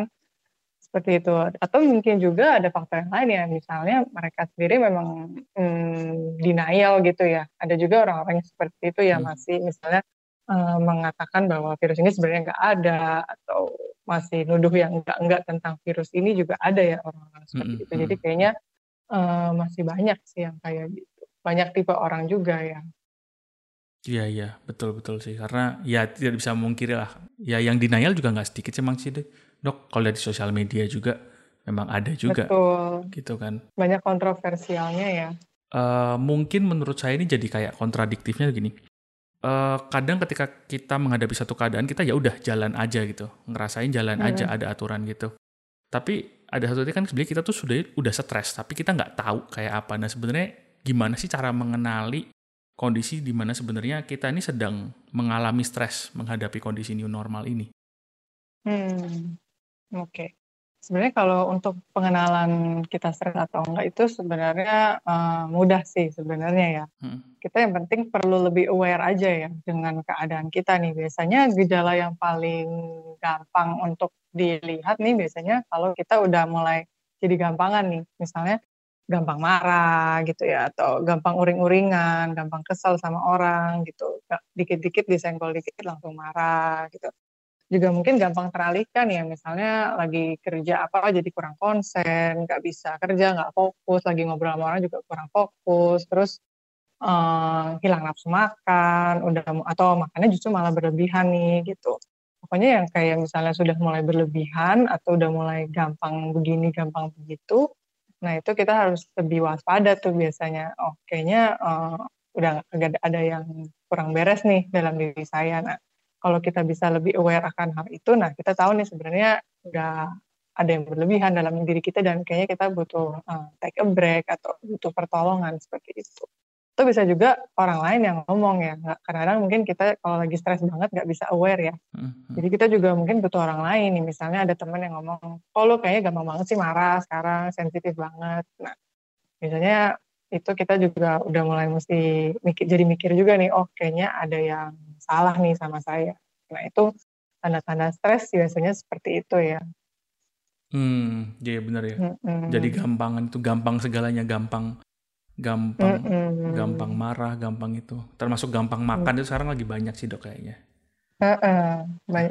seperti 0.97 1.21
itu 1.21 1.33
atau 1.61 1.77
mungkin 1.85 2.17
juga 2.17 2.57
ada 2.57 2.73
faktor 2.73 3.05
yang 3.05 3.13
lain 3.13 3.29
ya 3.29 3.43
misalnya 3.45 3.97
mereka 4.09 4.49
sendiri 4.49 4.81
memang 4.81 5.37
hmm, 5.53 6.41
denial 6.41 7.05
gitu 7.05 7.21
ya 7.21 7.45
ada 7.61 7.77
juga 7.77 8.09
orang-orang 8.09 8.41
yang 8.41 8.47
seperti 8.49 8.81
itu 8.89 9.01
ya 9.05 9.21
hmm. 9.21 9.25
masih 9.29 9.61
misalnya 9.61 10.01
uh, 10.49 10.77
mengatakan 10.81 11.45
bahwa 11.45 11.77
virus 11.77 12.01
ini 12.01 12.09
sebenarnya 12.09 12.41
nggak 12.49 12.61
ada 12.73 13.01
atau 13.29 13.69
masih 14.07 14.47
nuduh 14.47 14.71
yang 14.71 15.03
enggak-enggak 15.03 15.43
tentang 15.43 15.75
virus 15.83 16.09
ini 16.15 16.31
juga 16.33 16.55
ada 16.57 16.79
ya 16.79 16.97
orang-orang 17.03 17.43
seperti 17.43 17.67
mm 17.67 17.75
-hmm. 17.75 17.91
itu. 17.91 17.93
Jadi 18.07 18.15
kayaknya 18.23 18.51
uh, 19.11 19.51
masih 19.51 19.83
banyak 19.83 20.17
sih 20.23 20.47
yang 20.47 20.55
kayak 20.63 20.95
gitu. 20.95 21.23
Banyak 21.43 21.75
tipe 21.75 21.91
orang 21.91 22.31
juga 22.31 22.63
ya. 22.63 22.79
Iya 24.07 24.23
iya 24.31 24.49
betul 24.63 24.95
betul 24.95 25.19
sih 25.19 25.35
karena 25.35 25.83
ya 25.83 26.07
tidak 26.07 26.39
bisa 26.39 26.55
memungkiri 26.55 26.95
lah 26.95 27.11
ya 27.43 27.59
yang 27.59 27.75
denial 27.75 28.15
juga 28.15 28.31
nggak 28.31 28.47
sedikit 28.47 28.71
sih 28.71 28.79
emang 28.79 28.95
sih 28.95 29.11
dok 29.61 29.89
kalau 29.89 30.03
dari 30.07 30.19
sosial 30.19 30.53
media 30.53 30.85
juga 30.85 31.17
memang 31.67 31.91
ada 31.91 32.15
juga 32.15 32.47
betul. 32.47 33.11
gitu 33.11 33.33
kan. 33.35 33.59
Banyak 33.75 34.01
kontroversialnya 34.01 35.07
ya. 35.11 35.29
Uh, 35.67 36.15
mungkin 36.15 36.63
menurut 36.63 36.95
saya 36.95 37.19
ini 37.19 37.27
jadi 37.27 37.43
kayak 37.43 37.73
kontradiktifnya 37.75 38.47
gini. 38.55 38.71
Uh, 39.43 39.77
kadang 39.91 40.17
ketika 40.23 40.49
kita 40.65 40.97
menghadapi 40.97 41.35
satu 41.35 41.53
keadaan 41.53 41.85
kita 41.85 42.07
ya 42.07 42.15
udah 42.15 42.39
jalan 42.39 42.73
aja 42.79 43.03
gitu. 43.03 43.27
Ngerasain 43.51 43.91
jalan 43.91 44.23
hmm. 44.23 44.27
aja 44.31 44.45
ada 44.47 44.71
aturan 44.71 45.03
gitu. 45.03 45.35
Tapi 45.91 46.47
ada 46.47 46.63
satu 46.71 46.87
titik 46.87 46.95
kan 46.95 47.03
sebenarnya 47.03 47.29
kita 47.35 47.41
tuh 47.43 47.55
sudah 47.55 47.75
udah 47.99 48.13
stres 48.15 48.55
tapi 48.55 48.71
kita 48.71 48.95
nggak 48.95 49.19
tahu 49.19 49.51
kayak 49.51 49.83
apa. 49.83 49.93
Nah 49.99 50.07
sebenarnya 50.07 50.47
gimana 50.79 51.19
sih 51.19 51.27
cara 51.27 51.51
mengenali 51.51 52.31
kondisi 52.79 53.19
di 53.19 53.35
mana 53.35 53.51
sebenarnya 53.51 54.07
kita 54.07 54.31
ini 54.31 54.39
sedang 54.39 54.87
mengalami 55.11 55.67
stres 55.67 56.15
menghadapi 56.15 56.63
kondisi 56.63 56.95
new 56.95 57.11
normal 57.11 57.43
ini? 57.43 57.67
Hmm 58.63 59.35
oke 59.93 60.11
okay. 60.11 60.29
Sebenarnya 60.87 61.19
kalau 61.19 61.51
untuk 61.51 61.83
pengenalan 61.91 62.79
kita 62.87 63.11
stres 63.11 63.35
atau 63.35 63.59
enggak 63.67 63.91
itu 63.91 64.07
sebenarnya 64.07 65.03
uh, 65.03 65.43
mudah 65.51 65.83
sih 65.83 66.13
sebenarnya 66.15 66.67
ya. 66.71 66.85
Hmm. 67.03 67.27
Kita 67.43 67.59
yang 67.59 67.75
penting 67.75 68.07
perlu 68.07 68.47
lebih 68.47 68.71
aware 68.71 69.03
aja 69.03 69.27
ya 69.27 69.49
dengan 69.67 69.99
keadaan 69.99 70.47
kita 70.47 70.79
nih. 70.79 70.95
Biasanya 70.95 71.51
gejala 71.51 71.99
yang 71.99 72.15
paling 72.15 73.03
gampang 73.19 73.83
untuk 73.83 74.15
dilihat 74.31 75.03
nih 75.03 75.19
biasanya 75.19 75.67
kalau 75.67 75.91
kita 75.91 76.23
udah 76.23 76.47
mulai 76.47 76.87
jadi 77.19 77.35
gampangan 77.35 77.83
nih. 77.91 78.03
Misalnya 78.15 78.63
gampang 79.11 79.39
marah 79.43 80.23
gitu 80.23 80.47
ya 80.47 80.71
atau 80.71 81.03
gampang 81.03 81.35
uring-uringan, 81.35 82.31
gampang 82.31 82.63
kesal 82.63 82.95
sama 82.95 83.27
orang 83.27 83.83
gitu. 83.83 84.23
Dikit-dikit 84.55 85.03
disenggol 85.03 85.51
dikit 85.51 85.83
langsung 85.83 86.15
marah 86.15 86.87
gitu 86.95 87.11
juga 87.67 87.91
mungkin 87.91 88.15
gampang 88.15 88.47
teralihkan 88.49 89.07
ya. 89.11 89.21
Misalnya 89.27 89.99
lagi 89.99 90.39
kerja 90.39 90.87
apa 90.87 91.11
jadi 91.11 91.29
kurang 91.35 91.55
konsen 91.59 92.47
nggak 92.47 92.61
bisa 92.63 92.95
kerja 92.99 93.35
nggak 93.35 93.51
fokus 93.51 94.01
lagi 94.07 94.23
ngobrol 94.23 94.55
sama 94.55 94.65
orang 94.71 94.81
juga 94.87 95.03
kurang 95.03 95.27
fokus 95.31 96.07
terus 96.07 96.31
uh, 97.03 97.75
hilang 97.83 98.03
nafsu 98.07 98.31
makan 98.31 99.21
udah 99.27 99.43
atau 99.67 99.99
makannya 99.99 100.27
justru 100.31 100.49
malah 100.51 100.71
berlebihan 100.71 101.27
nih 101.27 101.67
gitu. 101.67 101.99
Pokoknya 102.43 102.79
yang 102.81 102.87
kayak 102.87 103.19
misalnya 103.19 103.51
sudah 103.51 103.75
mulai 103.75 104.01
berlebihan 104.05 104.87
atau 104.87 105.19
udah 105.19 105.29
mulai 105.31 105.59
gampang 105.67 106.31
begini 106.35 106.71
gampang 106.71 107.11
begitu 107.15 107.71
nah 108.17 108.33
itu 108.33 108.49
kita 108.57 108.73
harus 108.73 109.05
lebih 109.13 109.45
waspada 109.45 109.93
tuh 109.99 110.09
biasanya. 110.15 110.73
Oh 110.81 110.97
kayaknya 111.05 111.53
uh, 111.61 112.01
udah 112.37 112.61
ada 113.01 113.21
yang 113.21 113.45
kurang 113.89 114.13
beres 114.13 114.45
nih 114.45 114.69
dalam 114.69 114.97
diri 114.97 115.25
saya 115.25 115.61
nah 115.65 115.77
kalau 116.17 116.39
kita 116.41 116.65
bisa 116.65 116.89
lebih 116.89 117.13
aware 117.17 117.45
akan 117.45 117.77
hal 117.77 117.87
itu, 117.93 118.17
nah 118.17 118.33
kita 118.33 118.57
tahu 118.57 118.77
nih 118.77 118.87
sebenarnya 118.89 119.29
udah 119.65 120.11
ada 120.57 120.69
yang 120.73 120.89
berlebihan 120.89 121.37
dalam 121.37 121.61
diri 121.63 121.79
kita 121.85 122.01
dan 122.01 122.25
kayaknya 122.25 122.57
kita 122.57 122.65
butuh 122.73 123.21
uh, 123.21 123.47
take 123.61 123.77
a 123.77 123.85
break 123.85 124.25
atau 124.25 124.57
butuh 124.65 124.89
pertolongan 124.89 125.61
seperti 125.61 126.01
itu. 126.01 126.25
Itu 126.73 126.81
bisa 126.85 127.05
juga 127.05 127.41
orang 127.57 127.79
lain 127.81 128.01
yang 128.05 128.17
ngomong 128.25 128.57
ya, 128.61 128.73
kadang-kadang 129.05 129.37
mungkin 129.45 129.61
kita 129.65 129.97
kalau 130.01 130.21
lagi 130.21 130.37
stres 130.37 130.61
banget 130.61 130.89
nggak 130.93 131.09
bisa 131.09 131.25
aware 131.29 131.73
ya. 131.73 131.75
Mm-hmm. 131.93 132.33
Jadi 132.37 132.47
kita 132.53 132.65
juga 132.69 132.93
mungkin 132.97 133.21
butuh 133.21 133.41
orang 133.41 133.61
lain 133.65 133.89
nih, 133.97 134.03
misalnya 134.05 134.45
ada 134.45 134.53
teman 134.57 134.81
yang 134.81 134.97
ngomong, 134.97 135.41
oh 135.41 135.63
lo 135.65 135.81
kayaknya 135.81 136.09
gampang 136.09 136.25
banget 136.25 136.45
sih 136.53 136.57
marah 136.57 137.01
sekarang, 137.01 137.49
sensitif 137.53 137.93
banget. 137.97 138.45
Nah, 138.61 138.77
misalnya 139.41 139.97
itu 140.27 140.51
kita 140.51 140.75
juga 140.75 141.23
udah 141.23 141.43
mulai 141.47 141.67
mesti 141.71 142.33
mikir, 142.43 142.67
jadi 142.67 142.83
mikir 142.83 143.11
juga 143.15 143.39
nih, 143.39 143.51
oh 143.55 143.71
kayaknya 143.71 144.11
ada 144.11 144.39
yang 144.39 144.75
salah 144.99 145.35
nih 145.39 145.55
sama 145.55 145.79
saya. 145.79 146.19
Nah 146.51 146.61
itu 146.67 146.91
tanda-tanda 147.39 147.91
stres 147.95 148.31
biasanya 148.35 148.75
seperti 148.75 149.23
itu 149.23 149.37
ya. 149.39 149.61
Hmm, 150.75 151.39
iya 151.39 151.63
benar 151.63 151.83
ya. 151.87 151.95
Mm-mm. 151.95 152.51
Jadi 152.51 152.67
gampangan 152.75 153.31
itu 153.31 153.39
gampang 153.39 153.79
segalanya 153.79 154.27
gampang, 154.27 154.75
gampang, 155.39 156.03
Mm-mm. 156.03 156.51
gampang 156.51 156.91
marah, 156.91 157.39
gampang 157.39 157.79
itu. 157.79 157.95
Termasuk 158.19 158.51
gampang 158.51 158.83
makan 158.83 159.15
mm. 159.15 159.17
itu 159.23 159.25
sekarang 159.31 159.47
lagi 159.55 159.63
banyak 159.63 159.95
sih 159.95 160.11
dok 160.11 160.27
kayaknya. 160.27 160.59
Uh-uh. 161.23 161.87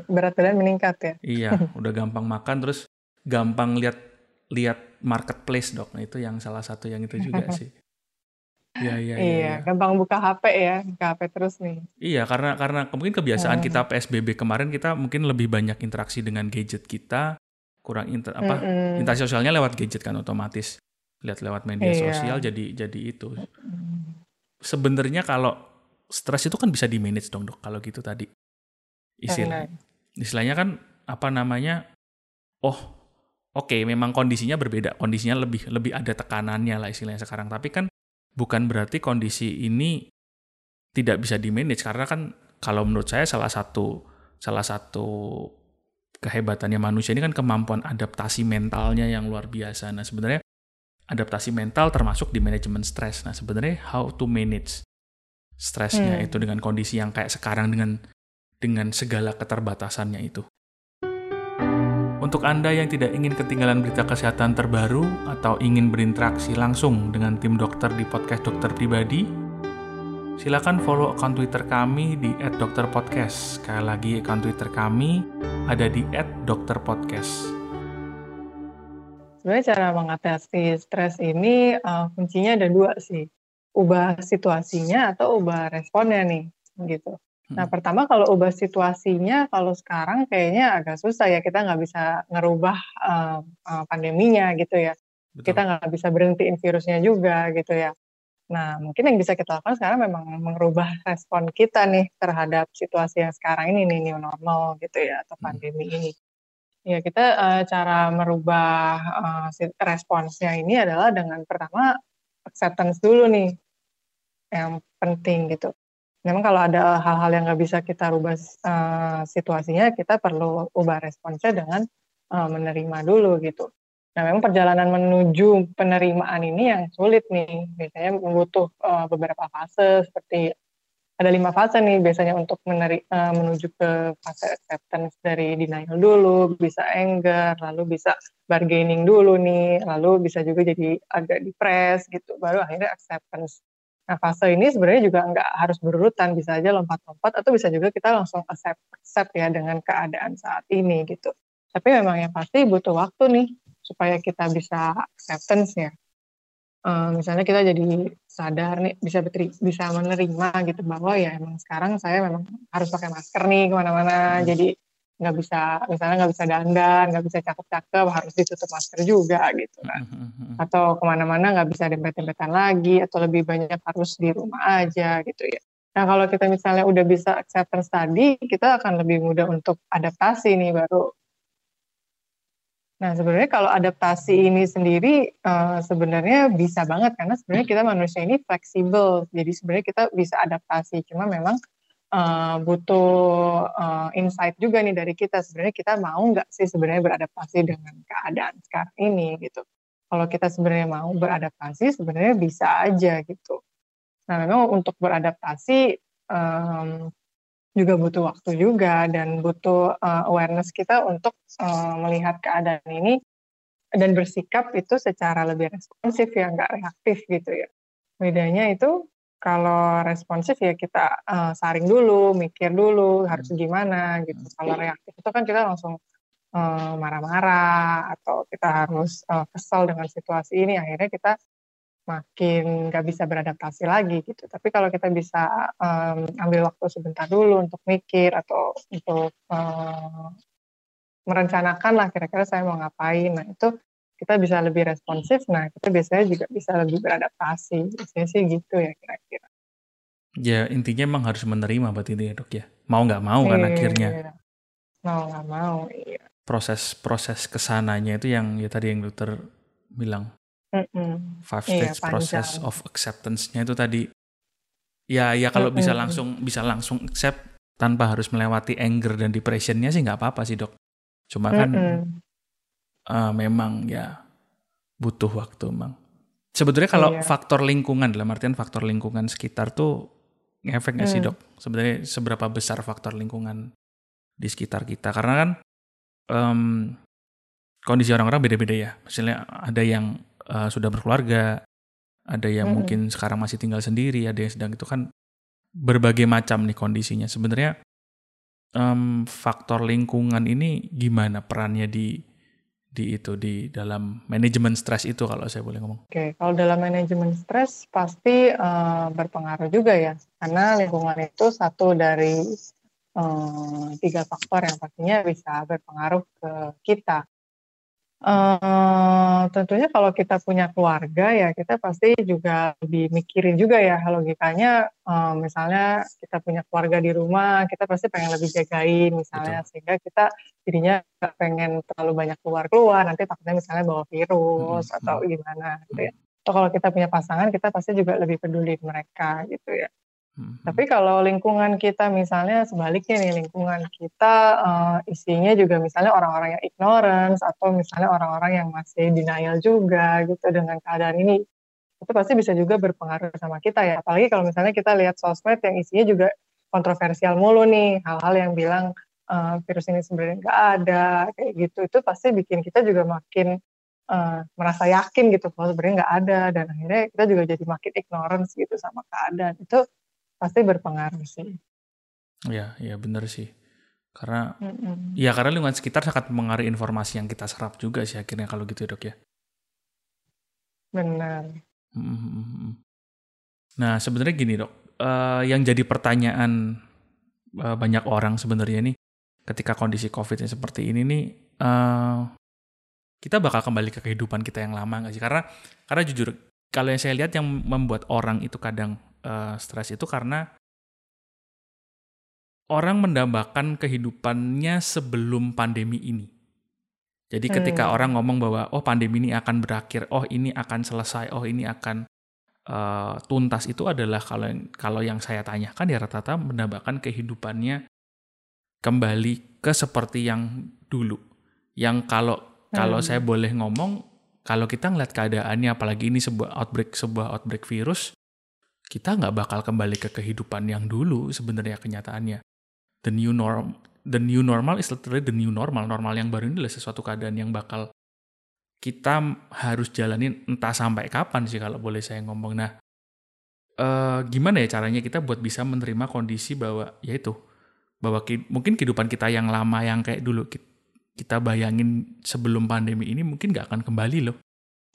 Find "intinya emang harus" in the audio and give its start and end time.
250.72-251.44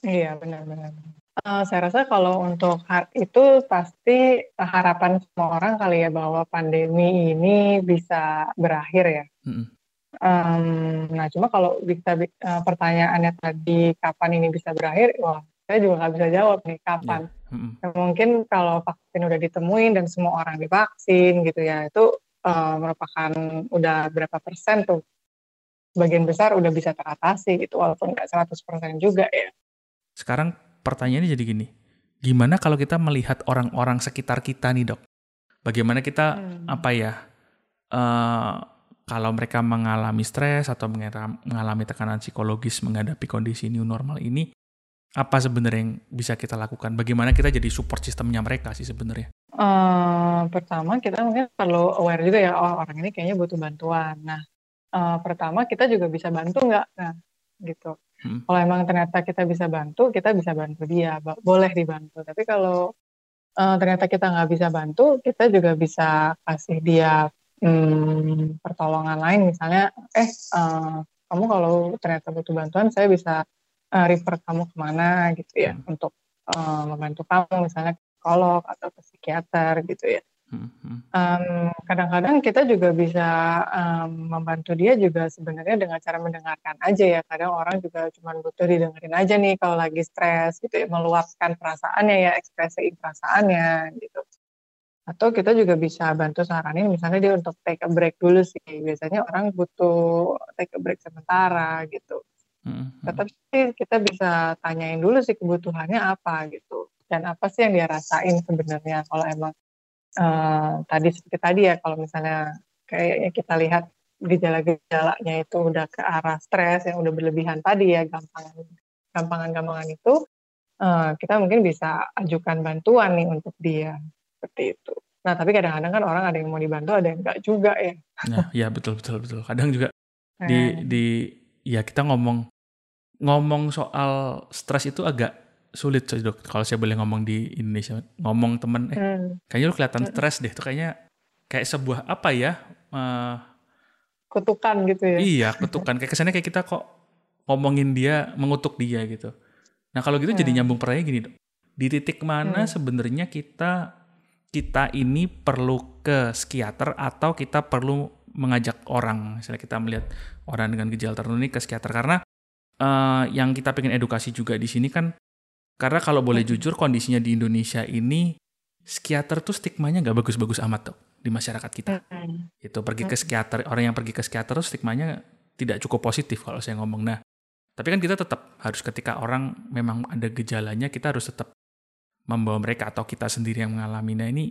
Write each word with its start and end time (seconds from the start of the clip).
Iya 0.02 0.38
benar-benar. 0.38 0.94
Uh, 1.42 1.66
saya 1.66 1.90
rasa 1.90 2.06
kalau 2.06 2.38
untuk 2.46 2.86
itu 3.18 3.66
pasti 3.66 4.46
harapan 4.54 5.18
semua 5.18 5.58
orang 5.58 5.74
kali 5.74 6.06
ya 6.06 6.10
bahwa 6.14 6.46
pandemi 6.46 7.34
ini 7.34 7.82
bisa 7.82 8.46
berakhir 8.54 9.04
ya. 9.10 9.24
Mm-hmm. 9.50 9.66
Um, 10.22 10.64
nah 11.10 11.26
cuma 11.34 11.50
kalau 11.50 11.82
kita 11.82 12.14
uh, 12.46 12.62
pertanyaannya 12.62 13.34
tadi 13.42 13.90
kapan 13.98 14.38
ini 14.38 14.54
bisa 14.54 14.70
berakhir, 14.70 15.18
wah 15.18 15.42
saya 15.66 15.82
juga 15.82 15.98
nggak 15.98 16.12
bisa 16.14 16.28
jawab 16.30 16.58
nih 16.62 16.78
kapan. 16.78 17.26
Yeah. 17.26 17.50
Mm-hmm. 17.50 17.70
Ya, 17.74 17.88
mungkin 17.90 18.28
kalau 18.46 18.76
vaksin 18.86 19.22
udah 19.26 19.38
ditemuin 19.42 19.92
dan 19.98 20.06
semua 20.06 20.46
orang 20.46 20.62
divaksin 20.62 21.42
gitu 21.42 21.58
ya 21.58 21.90
itu 21.90 22.22
uh, 22.46 22.74
merupakan 22.78 23.34
udah 23.66 23.98
berapa 24.14 24.38
persen 24.38 24.86
tuh 24.86 25.02
sebagian 25.90 26.22
besar 26.22 26.54
udah 26.54 26.70
bisa 26.70 26.94
teratasi 26.94 27.66
gitu 27.66 27.82
walaupun 27.82 28.14
nggak 28.14 28.30
100% 28.30 29.02
juga 29.02 29.26
ya. 29.26 29.50
Sekarang 30.14 30.71
pertanyaannya 30.82 31.30
jadi 31.32 31.44
gini, 31.46 31.66
gimana 32.20 32.58
kalau 32.58 32.76
kita 32.76 32.98
melihat 32.98 33.42
orang-orang 33.46 34.02
sekitar 34.02 34.42
kita 34.42 34.70
nih 34.74 34.94
dok? 34.94 35.00
Bagaimana 35.62 36.02
kita 36.02 36.38
hmm. 36.38 36.66
apa 36.66 36.90
ya? 36.90 37.12
Uh, 37.92 38.56
kalau 39.02 39.34
mereka 39.34 39.60
mengalami 39.60 40.22
stres 40.22 40.70
atau 40.70 40.86
mengalami 40.88 41.84
tekanan 41.84 42.22
psikologis 42.22 42.80
menghadapi 42.86 43.26
kondisi 43.26 43.68
new 43.68 43.82
normal 43.84 44.22
ini, 44.22 44.54
apa 45.12 45.36
sebenarnya 45.36 45.80
yang 45.84 45.92
bisa 46.08 46.38
kita 46.38 46.56
lakukan? 46.56 46.96
Bagaimana 46.96 47.36
kita 47.36 47.52
jadi 47.52 47.68
support 47.68 48.00
sistemnya 48.00 48.40
mereka 48.40 48.72
sih 48.72 48.86
sebenarnya? 48.86 49.28
Uh, 49.52 50.48
pertama 50.48 50.96
kita 51.02 51.20
mungkin 51.20 51.52
perlu 51.52 51.92
aware 52.00 52.24
juga 52.24 52.38
ya, 52.40 52.56
oh 52.56 52.80
orang 52.80 52.96
ini 53.04 53.10
kayaknya 53.12 53.36
butuh 53.36 53.58
bantuan. 53.60 54.16
Nah, 54.24 54.40
uh, 54.96 55.20
pertama 55.20 55.68
kita 55.68 55.84
juga 55.90 56.08
bisa 56.08 56.32
bantu 56.32 56.64
nggak? 56.64 56.86
Nah, 56.96 57.12
gitu. 57.60 58.00
Hmm. 58.22 58.46
Kalau 58.46 58.58
emang 58.58 58.86
ternyata 58.86 59.26
kita 59.26 59.42
bisa 59.44 59.66
bantu, 59.66 60.14
kita 60.14 60.30
bisa 60.30 60.54
bantu 60.54 60.86
dia, 60.86 61.18
boleh 61.20 61.70
dibantu. 61.74 62.22
Tapi 62.22 62.42
kalau 62.46 62.94
uh, 63.58 63.76
ternyata 63.76 64.06
kita 64.06 64.30
nggak 64.30 64.50
bisa 64.50 64.66
bantu, 64.70 65.18
kita 65.18 65.50
juga 65.50 65.74
bisa 65.74 66.38
kasih 66.46 66.78
dia 66.78 67.26
hmm, 67.58 68.62
pertolongan 68.62 69.18
lain. 69.18 69.50
Misalnya, 69.50 69.90
eh 70.14 70.30
uh, 70.54 71.02
kamu 71.26 71.44
kalau 71.50 71.74
ternyata 71.98 72.28
butuh 72.30 72.54
bantuan, 72.54 72.88
saya 72.94 73.10
bisa 73.10 73.42
uh, 73.90 74.06
refer 74.06 74.38
kamu 74.46 74.70
ke 74.70 74.76
mana 74.78 75.34
gitu 75.34 75.54
ya, 75.58 75.74
hmm. 75.74 75.90
untuk 75.90 76.14
uh, 76.54 76.84
membantu 76.86 77.26
kamu, 77.26 77.66
misalnya 77.66 77.98
psikolog 77.98 78.62
atau 78.62 78.88
ke 78.94 79.00
psikiater 79.02 79.82
gitu 79.82 80.06
ya. 80.18 80.22
Um, 80.52 81.72
kadang-kadang 81.88 82.44
kita 82.44 82.68
juga 82.68 82.92
bisa 82.92 83.28
um, 83.72 84.36
membantu 84.36 84.76
dia 84.76 84.92
juga 85.00 85.32
sebenarnya 85.32 85.80
dengan 85.80 85.96
cara 85.96 86.20
mendengarkan 86.20 86.76
aja 86.84 87.04
ya. 87.08 87.20
Kadang 87.24 87.56
orang 87.56 87.80
juga 87.80 88.12
cuma 88.12 88.36
butuh 88.36 88.68
didengerin 88.68 89.16
aja 89.16 89.40
nih 89.40 89.56
kalau 89.56 89.80
lagi 89.80 90.04
stres 90.04 90.60
gitu 90.60 90.76
ya, 90.76 90.86
meluapkan 90.92 91.56
perasaannya 91.56 92.16
ya, 92.28 92.32
ekspresi 92.36 92.92
perasaannya 93.00 93.96
gitu. 93.96 94.20
Atau 95.08 95.32
kita 95.32 95.56
juga 95.56 95.74
bisa 95.74 96.12
bantu 96.12 96.44
saranin 96.44 96.92
misalnya 96.92 97.18
dia 97.18 97.32
untuk 97.32 97.56
take 97.64 97.80
a 97.80 97.88
break 97.88 98.20
dulu 98.20 98.44
sih. 98.44 98.60
Biasanya 98.60 99.24
orang 99.24 99.56
butuh 99.56 100.36
take 100.60 100.76
a 100.76 100.80
break 100.84 101.00
sementara 101.00 101.88
gitu. 101.88 102.20
Mm-hmm. 102.68 103.08
Tetapi 103.08 103.58
kita 103.74 103.96
bisa 104.04 104.30
tanyain 104.60 105.00
dulu 105.00 105.18
sih 105.24 105.34
kebutuhannya 105.34 105.98
apa 105.98 106.46
gitu. 106.52 106.92
Dan 107.08 107.24
apa 107.24 107.48
sih 107.48 107.64
yang 107.64 107.72
dia 107.76 107.88
rasain 107.88 108.40
sebenarnya 108.44 109.04
kalau 109.08 109.24
emang 109.26 109.52
uh, 110.18 110.82
tadi 110.84 111.08
seperti 111.12 111.38
tadi 111.38 111.60
ya 111.68 111.74
kalau 111.80 111.96
misalnya 112.00 112.56
kayaknya 112.88 113.30
kita 113.32 113.54
lihat 113.56 113.84
gejala-gejalanya 114.22 115.34
itu 115.42 115.56
udah 115.58 115.86
ke 115.90 116.02
arah 116.02 116.38
stres 116.38 116.86
yang 116.86 117.02
udah 117.02 117.12
berlebihan 117.12 117.58
tadi 117.58 117.96
ya 117.96 118.06
gampangan 118.06 118.54
gampangan-gampangan 119.12 119.88
itu 119.90 120.14
uh, 120.78 121.10
kita 121.18 121.34
mungkin 121.42 121.60
bisa 121.66 122.12
ajukan 122.14 122.62
bantuan 122.62 123.18
nih 123.18 123.28
untuk 123.28 123.54
dia 123.58 123.98
seperti 124.38 124.78
itu. 124.78 124.94
Nah 125.22 125.34
tapi 125.38 125.50
kadang-kadang 125.54 125.92
kan 125.94 126.02
orang 126.06 126.24
ada 126.30 126.36
yang 126.38 126.50
mau 126.50 126.58
dibantu 126.62 126.98
ada 126.98 127.06
yang 127.10 127.18
enggak 127.22 127.38
juga 127.42 127.72
ya. 127.78 127.94
Nah 128.30 128.46
ya 128.54 128.66
betul 128.70 128.98
betul 128.98 129.22
betul. 129.22 129.40
Kadang 129.46 129.68
juga 129.74 129.88
di 130.42 130.58
nah. 130.58 130.82
di 130.82 131.04
ya 131.62 131.82
kita 131.86 132.02
ngomong 132.06 132.50
ngomong 133.22 133.70
soal 133.70 134.44
stres 134.50 134.90
itu 134.90 135.06
agak 135.06 135.41
sulit 135.72 136.04
sih 136.04 136.20
dok 136.20 136.44
kalau 136.44 136.62
saya 136.68 136.76
boleh 136.76 136.94
ngomong 137.00 137.24
di 137.24 137.48
Indonesia 137.56 138.04
ngomong 138.20 138.60
temen 138.60 138.92
eh 138.92 139.00
hmm. 139.00 139.48
kayaknya 139.48 139.66
lu 139.72 139.74
kelihatan 139.74 140.02
hmm. 140.04 140.10
stres 140.12 140.36
deh 140.44 140.52
tuh 140.52 140.68
kayaknya 140.68 141.00
kayak 141.48 141.64
sebuah 141.64 142.04
apa 142.04 142.28
ya 142.36 142.52
uh, 142.92 143.36
kutukan 144.28 144.84
gitu 144.92 145.04
ya 145.08 145.18
iya 145.18 145.48
kutukan 145.56 145.96
kayak 145.96 146.12
kesannya 146.12 146.32
kayak 146.36 146.46
kita 146.48 146.60
kok 146.64 146.84
ngomongin 147.48 147.96
dia 147.96 148.36
mengutuk 148.36 148.76
dia 148.76 149.04
gitu 149.08 149.32
nah 149.96 150.04
kalau 150.04 150.20
gitu 150.20 150.36
hmm. 150.36 150.40
jadi 150.44 150.50
nyambung 150.60 150.76
pertanyaan 150.76 151.08
gini 151.08 151.20
dok 151.24 151.34
di 151.72 151.86
titik 151.88 152.20
mana 152.20 152.64
hmm. 152.64 152.70
sebenarnya 152.70 153.24
kita 153.32 153.96
kita 154.52 154.92
ini 154.92 155.24
perlu 155.24 156.04
ke 156.04 156.36
psikiater 156.36 156.92
atau 157.00 157.32
kita 157.32 157.64
perlu 157.64 158.12
mengajak 158.36 158.84
orang 158.92 159.40
misalnya 159.40 159.60
kita 159.60 159.76
melihat 159.80 160.04
orang 160.44 160.68
dengan 160.72 160.92
gejala 160.92 161.16
tertentu 161.16 161.40
ini 161.40 161.48
ke 161.48 161.60
psikiater 161.60 161.92
karena 161.92 162.16
uh, 162.80 163.24
yang 163.32 163.56
kita 163.56 163.72
pengen 163.72 163.96
edukasi 163.96 164.32
juga 164.32 164.60
di 164.60 164.68
sini 164.68 164.92
kan 164.92 165.16
karena 165.82 165.98
kalau 165.98 166.22
boleh 166.22 166.46
jujur 166.46 166.78
kondisinya 166.78 167.18
di 167.18 167.34
Indonesia 167.34 167.82
ini 167.82 168.38
psikiater 168.86 169.42
tuh 169.42 169.50
stigmanya 169.50 169.98
nggak 169.98 170.14
bagus-bagus 170.22 170.62
amat 170.62 170.94
tuh 170.94 170.96
di 171.18 171.26
masyarakat 171.26 171.70
kita. 171.74 172.06
Itu 172.62 172.86
pergi 172.86 173.02
ke 173.10 173.18
psikiater, 173.18 173.66
orang 173.66 173.90
yang 173.90 173.96
pergi 173.98 174.14
ke 174.14 174.22
psikiater 174.22 174.62
tuh 174.62 174.62
stigmanya 174.62 175.18
tidak 175.58 175.82
cukup 175.82 176.06
positif 176.06 176.46
kalau 176.46 176.62
saya 176.62 176.78
ngomong. 176.78 177.02
Nah, 177.02 177.18
tapi 177.74 177.90
kan 177.90 177.98
kita 177.98 178.14
tetap 178.14 178.54
harus 178.62 178.78
ketika 178.78 179.18
orang 179.18 179.58
memang 179.74 180.06
ada 180.06 180.30
gejalanya 180.30 180.86
kita 180.86 181.10
harus 181.10 181.26
tetap 181.26 181.50
membawa 182.30 182.62
mereka 182.62 182.94
atau 182.94 183.02
kita 183.02 183.26
sendiri 183.26 183.66
yang 183.66 183.74
mengalami. 183.74 184.14
Nah 184.14 184.30
ini 184.30 184.44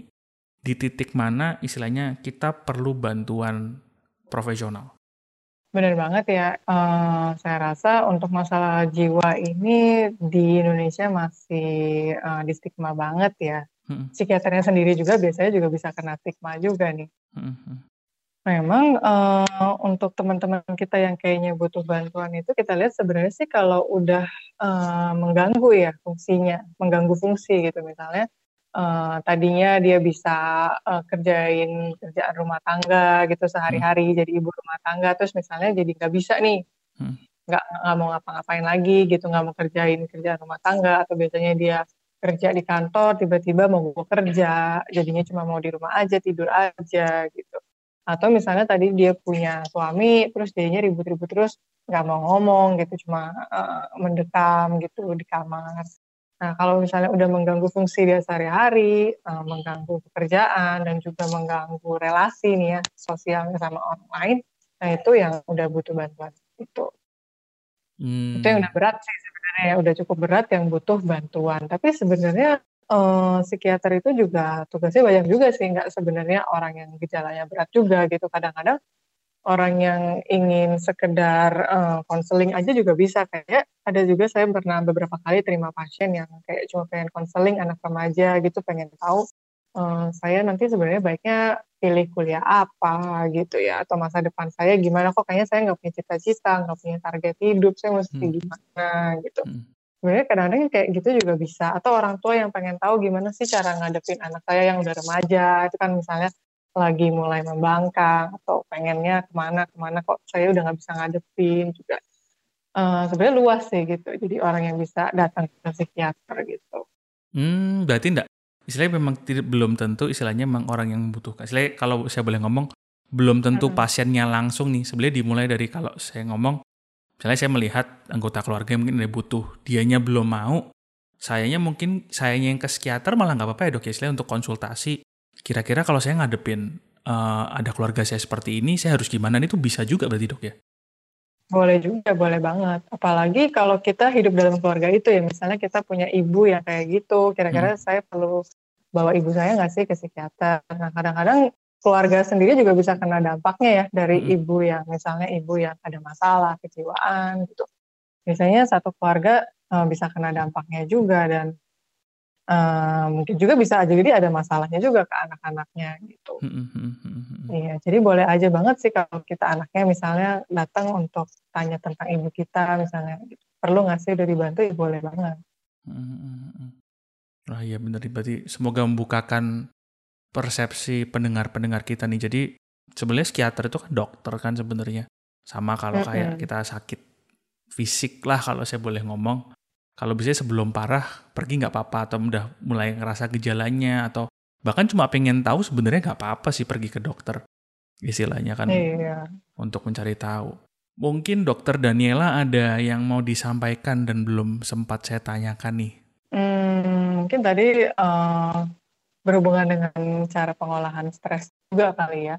di 0.59 0.73
titik 0.75 1.15
mana 1.15 1.55
istilahnya 1.63 2.19
kita 2.19 2.67
perlu 2.67 2.91
bantuan 2.91 3.79
profesional. 4.27 4.99
Benar 5.71 5.95
banget 5.95 6.25
ya. 6.35 6.47
Uh, 6.67 7.31
saya 7.39 7.71
rasa 7.71 8.03
untuk 8.11 8.27
masalah 8.27 8.83
jiwa 8.91 9.39
ini 9.39 10.11
di 10.19 10.59
Indonesia 10.59 11.07
masih 11.07 12.11
uh, 12.19 12.43
di 12.43 12.51
stigma 12.51 12.91
banget 12.91 13.33
ya. 13.39 13.59
Hmm. 13.87 14.11
Psikiaternya 14.11 14.67
sendiri 14.67 14.99
juga 14.99 15.15
biasanya 15.15 15.55
juga 15.55 15.71
bisa 15.71 15.95
kena 15.95 16.19
stigma 16.19 16.59
juga 16.59 16.91
nih. 16.91 17.07
Hmm. 17.31 17.87
Memang 18.41 18.97
uh, 18.99 19.73
untuk 19.85 20.11
teman-teman 20.17 20.65
kita 20.75 20.97
yang 20.97 21.15
kayaknya 21.15 21.55
butuh 21.55 21.85
bantuan 21.85 22.33
itu 22.35 22.51
kita 22.51 22.73
lihat 22.73 22.91
sebenarnya 22.91 23.31
sih 23.31 23.47
kalau 23.47 23.85
udah 23.85 24.27
uh, 24.59 25.13
mengganggu 25.15 25.71
ya 25.71 25.91
fungsinya, 26.03 26.67
mengganggu 26.81 27.15
fungsi 27.15 27.69
gitu 27.69 27.79
misalnya 27.85 28.27
uh, 28.75 29.17
tadinya 29.23 29.79
dia 29.83 29.97
bisa 29.99 30.35
uh, 30.81 31.03
kerjain 31.07 31.95
kerjaan 31.99 32.33
rumah 32.35 32.59
tangga 32.63 33.27
gitu 33.27 33.45
sehari-hari 33.47 34.11
hmm. 34.11 34.17
jadi 34.23 34.31
ibu 34.31 34.49
rumah 34.51 34.79
tangga 34.83 35.09
terus 35.15 35.35
misalnya 35.35 35.75
jadi 35.75 35.91
nggak 35.95 36.11
bisa 36.11 36.39
nih 36.39 36.63
hmm. 36.99 37.15
nggak 37.47 37.63
nggak 37.83 37.95
mau 37.99 38.07
ngapa-ngapain 38.15 38.65
lagi 38.65 38.97
gitu 39.11 39.25
nggak 39.27 39.43
mau 39.43 39.55
kerjain 39.55 39.99
kerjaan 40.07 40.39
rumah 40.39 40.59
tangga 40.63 41.03
atau 41.03 41.13
biasanya 41.19 41.51
dia 41.57 41.77
kerja 42.21 42.53
di 42.53 42.61
kantor 42.61 43.17
tiba-tiba 43.17 43.65
mau 43.65 43.91
kerja 44.05 44.81
jadinya 44.93 45.23
cuma 45.25 45.41
mau 45.41 45.57
di 45.57 45.73
rumah 45.73 45.97
aja 45.97 46.21
tidur 46.21 46.47
aja 46.53 47.25
gitu 47.33 47.57
atau 48.05 48.27
misalnya 48.33 48.65
tadi 48.65 48.93
dia 48.93 49.13
punya 49.13 49.65
suami 49.69 50.29
terus 50.29 50.53
dianya 50.53 50.85
ribut-ribut 50.85 51.29
terus 51.29 51.57
nggak 51.89 52.03
mau 52.05 52.19
ngomong 52.29 52.77
gitu 52.81 53.05
cuma 53.05 53.33
uh, 53.49 53.89
mendekam 53.97 54.77
gitu 54.81 55.13
di 55.17 55.25
kamar 55.25 55.81
Nah, 56.41 56.57
kalau 56.57 56.81
misalnya 56.81 57.13
udah 57.13 57.27
mengganggu 57.29 57.69
fungsi 57.69 58.09
dia 58.09 58.17
sehari-hari, 58.17 59.13
uh, 59.13 59.45
mengganggu 59.45 60.01
pekerjaan, 60.09 60.81
dan 60.81 60.97
juga 60.97 61.29
mengganggu 61.29 61.91
relasi 62.01 62.57
nih 62.57 62.69
ya, 62.77 62.81
sosialnya 62.97 63.61
sama 63.61 63.77
orang 63.77 64.09
lain, 64.09 64.37
nah 64.81 64.89
itu 64.89 65.11
yang 65.13 65.45
udah 65.45 65.67
butuh 65.69 65.93
bantuan. 65.93 66.33
Itu. 66.57 66.89
Hmm. 68.01 68.41
Itu 68.41 68.45
yang 68.49 68.65
udah 68.65 68.73
berat 68.73 68.97
sih 69.05 69.17
sebenarnya, 69.21 69.65
ya. 69.69 69.73
udah 69.77 69.93
cukup 70.01 70.17
berat 70.17 70.47
yang 70.49 70.65
butuh 70.73 70.97
bantuan. 71.05 71.61
Tapi 71.69 71.87
sebenarnya 71.93 72.57
uh, 72.89 73.45
psikiater 73.45 74.01
itu 74.01 74.09
juga 74.25 74.65
tugasnya 74.65 75.05
banyak 75.05 75.25
juga 75.29 75.53
sih, 75.53 75.69
nggak 75.69 75.93
sebenarnya 75.93 76.49
orang 76.49 76.73
yang 76.73 76.89
gejalanya 76.97 77.45
berat 77.45 77.69
juga 77.69 78.09
gitu. 78.09 78.25
Kadang-kadang 78.25 78.81
orang 79.41 79.81
yang 79.81 80.03
ingin 80.29 80.77
sekedar 80.77 81.49
konseling 82.05 82.53
uh, 82.53 82.59
aja 82.61 82.71
juga 82.77 82.93
bisa. 82.93 83.25
Kayak 83.25 83.65
ada 83.85 84.01
juga 84.05 84.29
saya 84.29 84.45
pernah 84.49 84.85
beberapa 84.85 85.17
kali 85.21 85.41
terima 85.41 85.73
pasien 85.73 86.13
yang 86.13 86.29
kayak 86.45 86.69
cuma 86.69 86.85
pengen 86.85 87.09
konseling 87.09 87.57
anak 87.57 87.81
remaja 87.81 88.37
gitu 88.39 88.61
pengen 88.61 88.93
tahu 89.01 89.25
uh, 89.75 90.07
saya 90.15 90.43
nanti 90.43 90.67
sebenarnya 90.67 91.01
baiknya 91.03 91.39
pilih 91.81 92.05
kuliah 92.13 92.43
apa 92.45 93.25
gitu 93.33 93.57
ya 93.57 93.81
atau 93.81 93.97
masa 93.97 94.21
depan 94.21 94.53
saya 94.53 94.77
gimana. 94.77 95.15
Kok 95.15 95.25
kayaknya 95.25 95.47
saya 95.49 95.59
nggak 95.65 95.79
punya 95.81 95.93
cita-cita 95.97 96.51
nggak 96.67 96.77
punya 96.77 96.97
target 97.01 97.35
hidup 97.41 97.73
saya 97.79 97.91
mesti 97.97 98.25
hmm. 98.25 98.33
gimana 98.37 98.87
gitu. 99.25 99.43
Hmm. 99.45 99.63
sebenarnya 100.01 100.25
kadang-kadang 100.33 100.61
kayak 100.73 100.87
gitu 100.97 101.09
juga 101.21 101.33
bisa. 101.37 101.65
Atau 101.77 101.93
orang 101.93 102.17
tua 102.17 102.33
yang 102.33 102.49
pengen 102.49 102.81
tahu 102.81 103.05
gimana 103.05 103.29
sih 103.37 103.45
cara 103.45 103.77
ngadepin 103.77 104.17
anak 104.17 104.41
saya 104.49 104.73
yang 104.73 104.81
udah 104.81 104.93
remaja. 104.97 105.69
Itu 105.69 105.77
kan 105.77 105.93
misalnya 105.93 106.29
lagi 106.71 107.11
mulai 107.11 107.43
membangkang 107.43 108.31
atau 108.41 108.63
pengennya 108.71 109.27
ke 109.27 109.31
mana 109.35 109.67
ke 109.67 109.75
mana 109.75 109.99
kok 110.03 110.23
saya 110.23 110.47
udah 110.51 110.61
nggak 110.63 110.77
bisa 110.79 110.91
ngadepin 110.95 111.67
juga. 111.75 111.97
Uh, 112.71 113.03
sebenarnya 113.11 113.35
luas 113.35 113.67
sih 113.67 113.83
gitu 113.83 114.15
jadi 114.15 114.39
orang 114.39 114.71
yang 114.71 114.77
bisa 114.79 115.11
datang 115.11 115.51
ke 115.51 115.69
psikiater 115.75 116.37
gitu. 116.47 116.87
Hmm 117.35 117.83
berarti 117.83 118.15
enggak 118.15 118.27
istilahnya 118.71 118.93
memang 118.95 119.13
tidak 119.27 119.45
belum 119.51 119.75
tentu 119.75 120.07
istilahnya 120.07 120.47
memang 120.47 120.71
orang 120.71 120.95
yang 120.95 121.01
membutuhkan. 121.03 121.43
Istilahnya 121.43 121.75
kalau 121.75 122.07
saya 122.07 122.23
boleh 122.23 122.39
ngomong 122.39 122.71
belum 123.11 123.43
tentu 123.43 123.67
hmm. 123.67 123.75
pasiennya 123.75 124.23
langsung 124.23 124.71
nih. 124.71 124.87
Sebenarnya 124.87 125.15
dimulai 125.19 125.45
dari 125.51 125.67
kalau 125.67 125.91
saya 125.99 126.23
ngomong 126.31 126.63
misalnya 127.19 127.37
saya 127.37 127.51
melihat 127.51 127.85
anggota 128.07 128.39
keluarga 128.41 128.73
yang 128.73 128.87
mungkin 128.87 128.97
ada 129.03 129.11
butuh 129.11 129.45
dianya 129.67 129.99
belum 129.99 130.25
mau 130.25 130.71
sayanya 131.21 131.61
mungkin 131.61 132.09
sayanya 132.09 132.49
yang 132.49 132.57
ke 132.57 132.65
psikiater 132.65 133.13
malah 133.13 133.37
nggak 133.37 133.45
apa-apa 133.51 133.63
ya 133.67 133.71
dok 133.75 133.85
ya. 133.85 133.91
Istilahnya 133.91 134.15
untuk 134.23 134.29
konsultasi 134.31 135.03
kira-kira 135.41 135.81
kalau 135.85 135.99
saya 136.01 136.17
ngadepin 136.21 136.79
uh, 137.05 137.45
ada 137.51 137.73
keluarga 137.73 138.05
saya 138.05 138.21
seperti 138.21 138.61
ini, 138.61 138.77
saya 138.77 138.97
harus 138.97 139.09
gimana? 139.09 139.41
Itu 139.41 139.57
bisa 139.57 139.85
juga 139.85 140.05
berarti 140.05 140.27
dok 140.29 140.41
ya? 140.41 140.53
Boleh 141.51 141.83
juga, 141.83 142.15
boleh 142.15 142.39
banget. 142.39 142.81
Apalagi 142.87 143.51
kalau 143.51 143.83
kita 143.83 144.07
hidup 144.15 144.31
dalam 144.39 144.55
keluarga 144.63 144.87
itu 144.87 145.11
ya, 145.11 145.19
misalnya 145.19 145.59
kita 145.59 145.83
punya 145.83 146.07
ibu 146.07 146.47
yang 146.47 146.63
kayak 146.63 146.87
gitu, 146.87 147.35
kira-kira 147.35 147.75
hmm. 147.75 147.81
saya 147.81 147.99
perlu 147.99 148.39
bawa 148.95 149.11
ibu 149.11 149.29
saya 149.35 149.59
nggak 149.59 149.71
sih 149.71 149.83
ke 149.83 149.91
psikiater? 149.91 150.63
Nah 150.71 150.89
kadang-kadang 150.95 151.51
keluarga 151.83 152.23
sendiri 152.23 152.55
juga 152.55 152.71
bisa 152.71 152.95
kena 152.95 153.19
dampaknya 153.19 153.69
ya 153.69 153.85
dari 153.91 154.23
hmm. 154.23 154.35
ibu 154.37 154.55
yang 154.63 154.83
misalnya 154.87 155.27
ibu 155.27 155.53
yang 155.59 155.75
ada 155.83 155.99
masalah 155.99 156.53
kejiwaan 156.63 157.43
gitu. 157.51 157.67
Biasanya 158.23 158.69
satu 158.69 158.95
keluarga 158.95 159.43
uh, 159.73 159.85
bisa 159.89 160.07
kena 160.07 160.31
dampaknya 160.31 160.87
juga 160.87 161.27
dan 161.27 161.57
uh, 162.51 163.07
mungkin 163.07 163.35
juga 163.39 163.55
bisa 163.55 163.79
aja 163.79 163.93
jadi 163.95 164.19
ada 164.19 164.27
masalahnya 164.27 164.83
juga 164.83 165.07
ke 165.07 165.15
anak-anaknya 165.15 165.89
gitu. 166.03 166.43
Hmm, 166.43 166.67
hmm, 166.67 166.93
hmm, 166.99 167.47
iya, 167.47 167.73
jadi 167.79 167.97
boleh 168.03 168.25
aja 168.27 168.51
banget 168.51 168.75
sih 168.83 168.91
kalau 168.91 169.23
kita 169.23 169.47
anaknya 169.47 169.83
misalnya 169.87 170.29
datang 170.51 170.91
untuk 170.91 171.31
tanya 171.55 171.79
tentang 171.79 172.11
ibu 172.11 172.27
kita 172.27 172.75
misalnya, 172.83 173.23
gitu. 173.27 173.41
perlu 173.63 173.87
nggak 173.87 173.99
sih 174.03 174.11
udah 174.13 174.27
dibantu? 174.27 174.59
Ya 174.67 174.75
boleh 174.75 174.99
banget. 174.99 175.37
Wah 177.49 177.61
iya 177.65 177.81
benar 177.81 177.99
berarti 178.05 178.45
semoga 178.45 178.85
membukakan 178.85 179.73
persepsi 180.31 181.03
pendengar-pendengar 181.09 181.83
kita 181.83 182.07
nih. 182.07 182.19
Jadi 182.21 182.41
sebenarnya 182.95 183.27
psikiater 183.27 183.67
itu 183.67 183.77
kan 183.81 183.91
dokter 183.91 184.33
kan 184.39 184.53
sebenarnya. 184.55 185.07
Sama 185.41 185.75
kalau 185.75 186.05
kayak 186.05 186.37
kita 186.37 186.63
sakit 186.63 186.99
fisik 187.71 188.23
lah 188.27 188.39
kalau 188.39 188.63
saya 188.67 188.79
boleh 188.83 189.01
ngomong 189.03 189.51
kalau 189.95 190.13
bisa 190.17 190.33
sebelum 190.33 190.73
parah 190.73 191.05
pergi 191.35 191.61
nggak 191.61 191.73
apa-apa 191.73 191.99
atau 192.09 192.17
udah 192.19 192.45
mulai 192.63 192.95
ngerasa 192.97 193.29
gejalanya 193.29 194.09
atau 194.09 194.31
bahkan 194.61 194.85
cuma 194.85 195.09
pengen 195.09 195.41
tahu 195.41 195.61
sebenarnya 195.61 196.11
nggak 196.11 196.19
apa-apa 196.21 196.49
sih 196.53 196.65
pergi 196.65 196.89
ke 196.89 196.99
dokter 197.01 197.41
istilahnya 198.01 198.57
kan 198.57 198.67
iya. 198.67 199.29
untuk 199.55 199.85
mencari 199.85 200.17
tahu. 200.17 200.57
Mungkin 201.01 201.47
dokter 201.47 201.79
Daniela 201.79 202.41
ada 202.41 202.77
yang 202.77 203.01
mau 203.05 203.23
disampaikan 203.23 204.03
dan 204.05 204.27
belum 204.27 204.61
sempat 204.61 205.07
saya 205.07 205.21
tanyakan 205.23 205.73
nih. 205.81 205.93
Hmm, 206.33 207.23
mungkin 207.23 207.39
tadi 207.41 207.87
uh, 207.89 208.67
berhubungan 209.23 209.65
dengan 209.69 210.25
cara 210.27 210.51
pengolahan 210.53 211.09
stres 211.13 211.53
juga 211.71 211.95
kali 211.95 212.33
ya. 212.33 212.37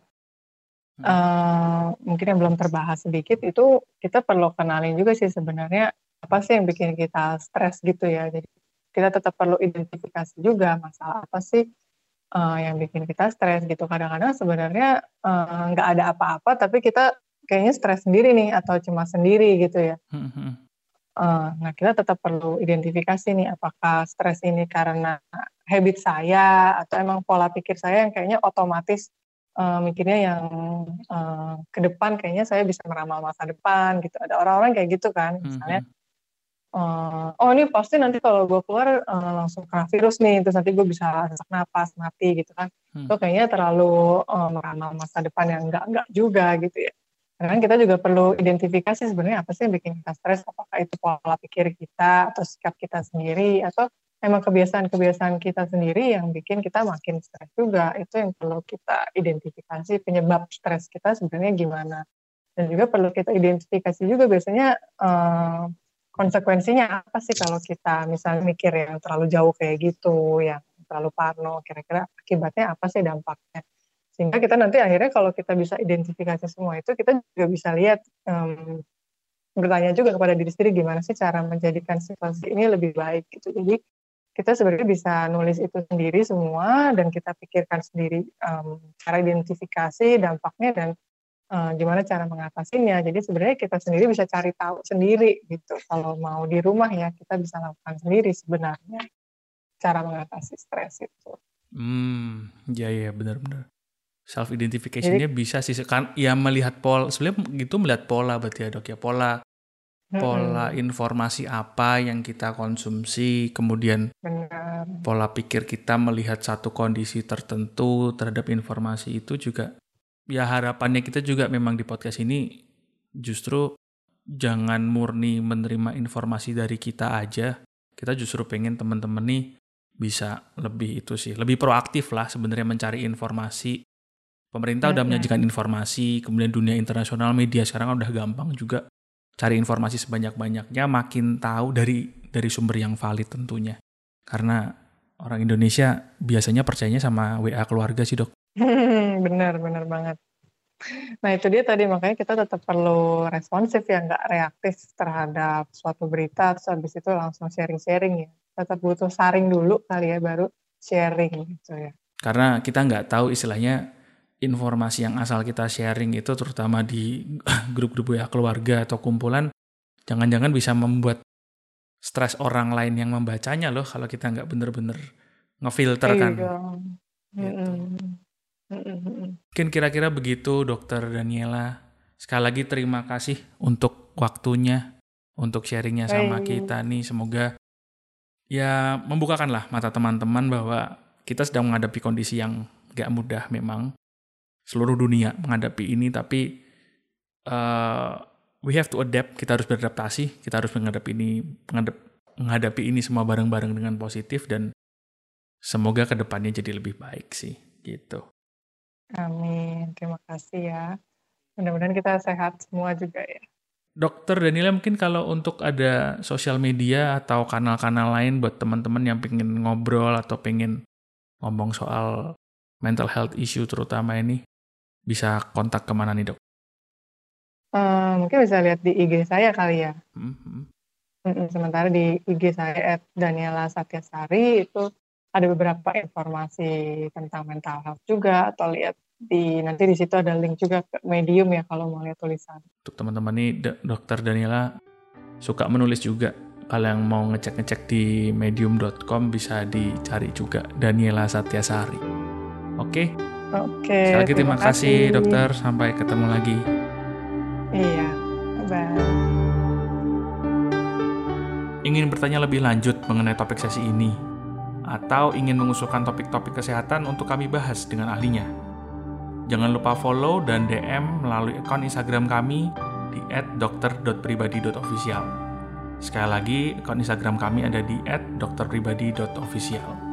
Uh, 1.03 1.97
mungkin 2.05 2.37
yang 2.37 2.39
belum 2.39 2.55
terbahas 2.55 3.03
sedikit 3.03 3.41
itu 3.43 3.81
kita 3.99 4.23
perlu 4.23 4.55
kenalin 4.55 4.95
juga 4.95 5.17
sih 5.17 5.27
sebenarnya 5.27 5.91
apa 6.23 6.39
sih 6.41 6.55
yang 6.55 6.65
bikin 6.65 6.95
kita 6.95 7.37
stres 7.43 7.83
gitu 7.83 8.07
ya. 8.07 8.31
Jadi 8.31 8.47
kita 8.95 9.09
tetap 9.11 9.35
perlu 9.35 9.59
identifikasi 9.59 10.39
juga 10.39 10.79
masalah 10.79 11.27
apa 11.27 11.39
sih 11.43 11.67
uh, 12.37 12.59
yang 12.63 12.79
bikin 12.79 13.05
kita 13.05 13.35
stres 13.35 13.67
gitu. 13.67 13.85
Kadang-kadang 13.91 14.33
sebenarnya 14.37 15.03
nggak 15.75 15.87
uh, 15.87 15.93
ada 15.99 16.05
apa-apa, 16.15 16.55
tapi 16.57 16.79
kita 16.79 17.17
kayaknya 17.51 17.73
stres 17.75 18.07
sendiri 18.07 18.31
nih 18.33 18.55
atau 18.55 18.79
cuma 18.79 19.03
sendiri 19.05 19.59
gitu 19.59 19.83
ya. 19.83 19.97
Uh, 21.13 21.53
nah 21.61 21.77
kita 21.77 21.93
tetap 21.93 22.17
perlu 22.25 22.57
identifikasi 22.57 23.37
nih 23.37 23.53
apakah 23.53 24.09
stres 24.09 24.41
ini 24.41 24.65
karena 24.65 25.21
habit 25.69 26.01
saya 26.01 26.81
atau 26.81 26.97
emang 26.97 27.21
pola 27.21 27.53
pikir 27.53 27.77
saya 27.77 28.09
yang 28.09 28.17
kayaknya 28.17 28.41
otomatis 28.41 29.13
uh, 29.61 29.85
mikirnya 29.85 30.33
yang 30.33 30.45
uh, 31.13 31.61
ke 31.69 31.85
depan 31.85 32.17
kayaknya 32.17 32.49
saya 32.49 32.65
bisa 32.65 32.81
meramal 32.89 33.21
masa 33.21 33.45
depan 33.45 34.01
gitu. 34.01 34.17
Ada 34.21 34.41
orang-orang 34.41 34.73
kayak 34.73 34.89
gitu 35.01 35.13
kan, 35.13 35.37
misalnya 35.45 35.85
uh, 36.73 37.29
oh 37.37 37.51
ini 37.53 37.69
pasti 37.69 38.01
nanti 38.01 38.19
kalau 38.19 38.49
gue 38.49 38.61
keluar 38.65 39.05
uh, 39.05 39.33
langsung 39.45 39.69
kena 39.69 39.85
virus 39.93 40.19
nih 40.19 40.41
terus 40.41 40.57
nanti 40.57 40.73
gue 40.73 40.87
bisa 40.89 41.29
sesak 41.29 41.49
napas 41.53 41.93
mati 42.01 42.43
gitu 42.43 42.53
kan. 42.57 42.69
Hmm. 42.93 43.09
itu 43.09 43.15
kayaknya 43.17 43.47
terlalu 43.49 44.21
uh, 44.29 44.51
meramal 44.53 44.93
masa 44.93 45.25
depan 45.25 45.49
yang 45.49 45.63
enggak 45.69 45.85
enggak 45.89 46.07
juga 46.13 46.47
gitu 46.61 46.79
ya. 46.89 46.93
Karena 47.41 47.59
kita 47.59 47.75
juga 47.75 47.97
perlu 47.99 48.27
identifikasi 48.39 49.03
sebenarnya 49.03 49.43
apa 49.43 49.51
sih 49.51 49.67
yang 49.67 49.75
bikin 49.75 49.93
kita 49.99 50.13
stres 50.15 50.41
apakah 50.47 50.79
itu 50.79 50.95
pola 51.01 51.35
pikir 51.41 51.75
kita 51.75 52.31
atau 52.31 52.45
sikap 52.47 52.77
kita 52.79 53.03
sendiri 53.03 53.67
atau 53.67 53.91
emang 54.23 54.39
kebiasaan-kebiasaan 54.47 55.43
kita 55.43 55.67
sendiri 55.67 56.15
yang 56.15 56.31
bikin 56.31 56.63
kita 56.63 56.87
makin 56.87 57.19
stres 57.19 57.51
juga. 57.59 57.91
Itu 57.99 58.23
yang 58.23 58.31
perlu 58.39 58.63
kita 58.63 59.11
identifikasi 59.19 59.93
penyebab 60.07 60.47
stres 60.55 60.87
kita 60.87 61.19
sebenarnya 61.19 61.53
gimana. 61.59 61.99
Dan 62.55 62.71
juga 62.71 62.87
perlu 62.87 63.11
kita 63.11 63.35
identifikasi 63.35 64.03
juga 64.07 64.31
biasanya 64.31 64.79
uh, 65.03 65.67
konsekuensinya 66.13 67.03
apa 67.03 67.19
sih 67.25 67.33
kalau 67.33 67.57
kita 67.59 68.05
misalnya 68.07 68.45
mikir 68.45 68.71
yang 68.71 69.01
terlalu 69.01 69.27
jauh 69.33 69.53
kayak 69.57 69.81
gitu, 69.81 70.45
yang 70.45 70.61
terlalu 70.85 71.09
parno, 71.17 71.65
kira-kira 71.65 72.05
akibatnya 72.05 72.77
apa 72.77 72.87
sih 72.93 73.01
dampaknya? 73.01 73.65
Sehingga 74.13 74.37
kita 74.37 74.61
nanti 74.61 74.77
akhirnya 74.77 75.09
kalau 75.09 75.33
kita 75.33 75.57
bisa 75.57 75.81
identifikasi 75.81 76.45
semua 76.53 76.77
itu, 76.77 76.93
kita 76.93 77.17
juga 77.33 77.47
bisa 77.49 77.73
lihat 77.73 78.05
um, 78.29 78.85
bertanya 79.57 79.97
juga 79.97 80.13
kepada 80.13 80.37
diri 80.37 80.53
sendiri 80.53 80.85
gimana 80.85 81.01
sih 81.01 81.17
cara 81.17 81.41
menjadikan 81.41 81.97
situasi 81.97 82.53
ini 82.53 82.69
lebih 82.69 82.93
baik 82.93 83.33
gitu. 83.33 83.53
Jadi 83.57 83.81
kita 84.33 84.57
sebenarnya 84.57 84.89
bisa 84.89 85.29
nulis 85.29 85.61
itu 85.61 85.77
sendiri 85.89 86.25
semua 86.25 86.93
dan 86.97 87.13
kita 87.13 87.37
pikirkan 87.37 87.85
sendiri 87.85 88.25
um, 88.45 88.81
cara 89.01 89.21
identifikasi 89.21 90.21
dampaknya 90.21 90.71
dan 90.73 90.89
uh, 91.53 91.71
gimana 91.77 92.01
cara 92.03 92.25
mengatasinya. 92.25 93.05
Jadi 93.05 93.19
sebenarnya 93.21 93.57
kita 93.61 93.77
sendiri 93.77 94.09
bisa 94.09 94.25
cari 94.25 94.57
tahu 94.57 94.81
sendiri 94.81 95.45
gitu. 95.47 95.77
Kalau 95.85 96.17
mau 96.17 96.49
di 96.49 96.59
rumah 96.65 96.89
ya 96.89 97.13
kita 97.13 97.37
bisa 97.37 97.61
lakukan 97.61 98.01
sendiri 98.01 98.33
sebenarnya 98.33 99.05
cara 99.77 100.01
mengatasi 100.01 100.57
stres 100.57 101.05
itu. 101.05 101.33
Hmm, 101.77 102.49
ya 102.73 102.89
ya 102.89 103.13
benar-benar. 103.13 103.69
Self 104.23 104.55
identificationnya 104.55 105.29
bisa 105.29 105.61
sih 105.61 105.75
kan 105.85 106.15
ya 106.17 106.33
melihat 106.39 106.79
pola 106.81 107.11
sebenarnya 107.11 107.43
gitu 107.67 107.75
melihat 107.83 108.07
pola 108.07 108.39
berarti 108.39 108.65
ya 108.65 108.69
dok 108.71 108.87
ya 108.87 108.97
pola 108.97 109.43
pola 110.13 110.69
hmm. 110.69 110.79
informasi 110.79 111.49
apa 111.49 111.97
yang 112.05 112.21
kita 112.21 112.53
konsumsi, 112.53 113.49
kemudian 113.57 114.13
Benar. 114.21 114.85
pola 115.01 115.33
pikir 115.33 115.65
kita 115.65 115.97
melihat 115.97 116.45
satu 116.45 116.71
kondisi 116.77 117.25
tertentu 117.25 118.13
terhadap 118.13 118.53
informasi 118.53 119.17
itu 119.17 119.41
juga 119.41 119.73
ya 120.33 120.49
harapannya 120.49 121.05
kita 121.05 121.21
juga 121.21 121.53
memang 121.53 121.77
di 121.77 121.85
podcast 121.85 122.25
ini 122.25 122.65
justru 123.13 123.77
jangan 124.25 124.81
murni 124.89 125.45
menerima 125.45 125.93
informasi 125.93 126.57
dari 126.57 126.81
kita 126.81 127.21
aja. 127.21 127.61
Kita 127.93 128.17
justru 128.17 128.49
pengen 128.49 128.81
teman-teman 128.81 129.21
nih 129.21 129.45
bisa 129.93 130.49
lebih 130.57 131.05
itu 131.05 131.21
sih, 131.21 131.37
lebih 131.37 131.61
proaktif 131.61 132.17
lah 132.17 132.33
sebenarnya 132.33 132.65
mencari 132.65 133.05
informasi. 133.05 133.85
Pemerintah 134.53 134.93
ya, 134.93 135.01
udah 135.01 135.05
menyajikan 135.05 135.41
informasi, 135.45 136.25
kemudian 136.25 136.53
dunia 136.53 136.77
internasional 136.77 137.33
media 137.37 137.65
sekarang 137.65 137.97
udah 138.01 138.11
gampang 138.13 138.53
juga 138.57 138.89
cari 139.37 139.57
informasi 139.57 139.97
sebanyak-banyaknya 140.01 140.85
makin 140.89 141.41
tahu 141.41 141.73
dari 141.73 142.09
dari 142.33 142.49
sumber 142.49 142.81
yang 142.81 142.97
valid 142.97 143.29
tentunya. 143.29 143.77
Karena 144.25 144.73
orang 145.21 145.45
Indonesia 145.45 146.17
biasanya 146.21 146.65
percayanya 146.65 147.01
sama 147.01 147.41
WA 147.41 147.65
keluarga 147.69 148.05
sih, 148.05 148.17
Dok. 148.17 148.33
Bener, 149.25 149.55
bener 149.59 149.85
banget. 149.89 150.17
Nah 151.23 151.31
itu 151.31 151.47
dia 151.47 151.63
tadi 151.63 151.87
makanya 151.87 152.19
kita 152.19 152.35
tetap 152.35 152.61
perlu 152.67 153.31
responsif 153.31 153.87
ya, 153.87 154.03
nggak 154.03 154.25
reaktif 154.27 154.75
terhadap 154.99 155.71
suatu 155.71 156.11
berita, 156.11 156.59
terus 156.59 156.67
habis 156.69 156.93
itu 156.99 157.11
langsung 157.15 157.49
sharing-sharing 157.49 158.27
ya. 158.27 158.31
Tetap 158.59 158.79
butuh 158.83 159.09
saring 159.09 159.47
dulu 159.49 159.87
kali 159.87 160.11
ya, 160.11 160.19
baru 160.19 160.51
sharing 160.83 161.55
gitu 161.55 161.73
ya. 161.79 161.93
Karena 162.19 162.59
kita 162.61 162.83
nggak 162.83 163.07
tahu 163.09 163.31
istilahnya 163.31 163.95
informasi 164.43 165.07
yang 165.07 165.23
asal 165.23 165.47
kita 165.47 165.71
sharing 165.71 166.19
itu 166.19 166.35
terutama 166.35 166.83
di 166.83 167.23
grup-grup 167.77 168.19
ya 168.19 168.27
keluarga 168.27 168.83
atau 168.83 168.99
kumpulan 168.99 169.55
jangan-jangan 170.03 170.51
bisa 170.51 170.75
membuat 170.75 171.23
stres 172.03 172.35
orang 172.43 172.75
lain 172.75 172.99
yang 172.99 173.15
membacanya 173.15 173.71
loh 173.71 173.87
kalau 173.87 174.11
kita 174.11 174.35
nggak 174.35 174.51
bener-bener 174.51 174.99
ngefilter 175.63 176.11
kan. 176.19 176.33
Iya. 176.35 176.59
Gitu. 177.33 177.73
Mungkin 178.73 179.69
kira-kira 179.69 180.09
begitu 180.09 180.65
dokter 180.65 181.05
Daniela. 181.05 181.93
Sekali 182.17 182.43
lagi 182.49 182.63
terima 182.65 183.05
kasih 183.05 183.37
untuk 183.61 184.15
waktunya, 184.17 184.97
untuk 185.37 185.67
sharingnya 185.69 186.09
sama 186.09 186.41
kita 186.41 186.81
nih. 186.81 187.03
Semoga 187.05 187.45
ya 188.49 189.01
membukakanlah 189.03 189.69
mata 189.69 189.93
teman-teman 189.93 190.49
bahwa 190.49 190.81
kita 191.29 191.45
sedang 191.45 191.69
menghadapi 191.69 191.99
kondisi 192.01 192.41
yang 192.41 192.65
gak 192.97 193.13
mudah 193.13 193.51
memang. 193.53 193.93
Seluruh 194.63 194.95
dunia 194.95 195.35
menghadapi 195.43 195.91
ini 195.91 196.09
tapi 196.09 196.63
uh, 197.51 198.15
we 198.63 198.79
have 198.79 198.89
to 198.89 199.03
adapt. 199.03 199.37
Kita 199.37 199.59
harus 199.59 199.67
beradaptasi. 199.67 200.41
Kita 200.41 200.63
harus 200.63 200.71
menghadapi 200.73 201.11
ini 201.13 201.43
menghadap, 201.69 201.99
menghadapi 202.39 202.83
ini 202.89 203.03
semua 203.03 203.27
bareng-bareng 203.27 203.75
dengan 203.75 203.99
positif 203.99 204.47
dan 204.47 204.71
semoga 205.63 206.07
ke 206.07 206.15
depannya 206.19 206.63
jadi 206.63 206.79
lebih 206.79 206.99
baik 206.99 207.31
sih 207.35 207.55
gitu 207.83 208.27
amin 209.17 209.93
terima 209.97 210.19
kasih 210.29 210.61
ya 210.73 210.85
mudah-mudahan 211.59 211.95
kita 211.97 212.13
sehat 212.21 212.65
semua 212.65 212.97
juga 212.97 213.21
ya 213.25 213.43
Dokter 213.93 214.41
Danila 214.41 214.73
mungkin 214.73 214.97
kalau 214.97 215.29
untuk 215.29 215.61
ada 215.61 216.17
sosial 216.25 216.57
media 216.57 217.21
atau 217.21 217.45
kanal-kanal 217.45 218.17
lain 218.17 218.41
buat 218.41 218.57
teman-teman 218.57 219.05
yang 219.05 219.19
pengen 219.21 219.69
ngobrol 219.69 220.17
atau 220.17 220.41
pengen 220.41 220.89
ngomong 221.45 221.77
soal 221.77 222.33
mental 222.81 223.05
health 223.13 223.37
issue 223.37 223.69
terutama 223.69 224.17
ini 224.17 224.41
bisa 225.05 225.45
kontak 225.53 225.85
ke 225.85 225.93
mana 225.93 226.17
nih 226.17 226.33
dok? 226.33 226.39
Uh, 227.73 228.17
mungkin 228.25 228.45
bisa 228.45 228.65
lihat 228.65 228.81
di 228.81 228.97
IG 228.97 229.29
saya 229.29 229.53
kali 229.53 229.85
ya. 229.85 229.93
Mm-hmm. 230.17 230.61
Sementara 231.53 231.93
di 231.93 232.17
IG 232.25 232.57
saya 232.57 232.97
at 232.97 233.03
Daniela 233.13 233.69
Satyasari 233.69 234.65
itu 234.65 234.89
ada 235.33 235.47
beberapa 235.49 235.91
informasi 235.97 237.09
tentang 237.17 237.49
mental 237.49 237.81
health 237.81 238.03
juga 238.05 238.53
atau 238.53 238.69
lihat 238.69 238.95
di 239.17 239.63
nanti 239.65 239.87
di 239.87 239.97
situ 239.97 240.13
ada 240.19 240.35
link 240.35 240.59
juga 240.59 240.83
ke 240.85 241.01
medium 241.07 241.49
ya 241.55 241.65
kalau 241.65 241.89
mau 241.89 242.05
lihat 242.05 242.21
tulisan. 242.21 242.61
Untuk 242.85 242.95
teman-teman 242.99 243.33
nih 243.33 243.51
dokter 243.81 244.21
Daniela 244.21 244.77
suka 245.41 245.67
menulis 245.67 246.05
juga. 246.05 246.37
Kalau 246.71 246.89
yang 246.89 247.05
mau 247.05 247.27
ngecek-ngecek 247.29 247.81
di 247.85 248.33
medium.com 248.33 249.29
bisa 249.29 249.69
dicari 249.69 250.33
juga 250.33 250.65
Daniela 250.73 251.29
Satyasari. 251.29 252.01
Oke. 252.81 252.89
Okay? 252.89 253.07
Oke. 253.53 254.01
Sekali 254.09 254.21
lagi 254.25 254.33
terima, 254.33 254.57
terima 254.57 254.65
kasih, 254.65 254.97
kasih 254.97 255.13
dokter. 255.13 255.47
Sampai 255.53 255.89
ketemu 255.93 256.27
lagi. 256.33 256.57
Iya. 257.77 258.09
Bye. 258.73 259.05
Ingin 261.85 262.09
bertanya 262.09 262.41
lebih 262.41 262.65
lanjut 262.65 262.97
mengenai 263.05 263.37
topik 263.37 263.59
sesi 263.61 263.83
ini, 263.83 264.32
atau 264.93 265.33
ingin 265.33 265.57
mengusulkan 265.57 266.05
topik-topik 266.05 266.61
kesehatan 266.61 267.09
untuk 267.09 267.25
kami 267.25 267.49
bahas 267.49 267.89
dengan 267.89 268.13
ahlinya? 268.13 268.45
Jangan 269.49 269.73
lupa 269.73 269.97
follow 269.97 270.45
dan 270.45 270.69
DM 270.69 271.25
melalui 271.25 271.57
akun 271.57 271.89
Instagram 271.89 272.29
kami 272.29 272.69
di 273.09 273.21
@dokter.pribadi.official. 273.57 275.25
Sekali 275.97 276.29
lagi, 276.29 276.61
akun 276.77 277.01
Instagram 277.01 277.41
kami 277.41 277.65
ada 277.65 277.81
di 277.81 277.97
@dokterpribadi.official. 278.37 280.12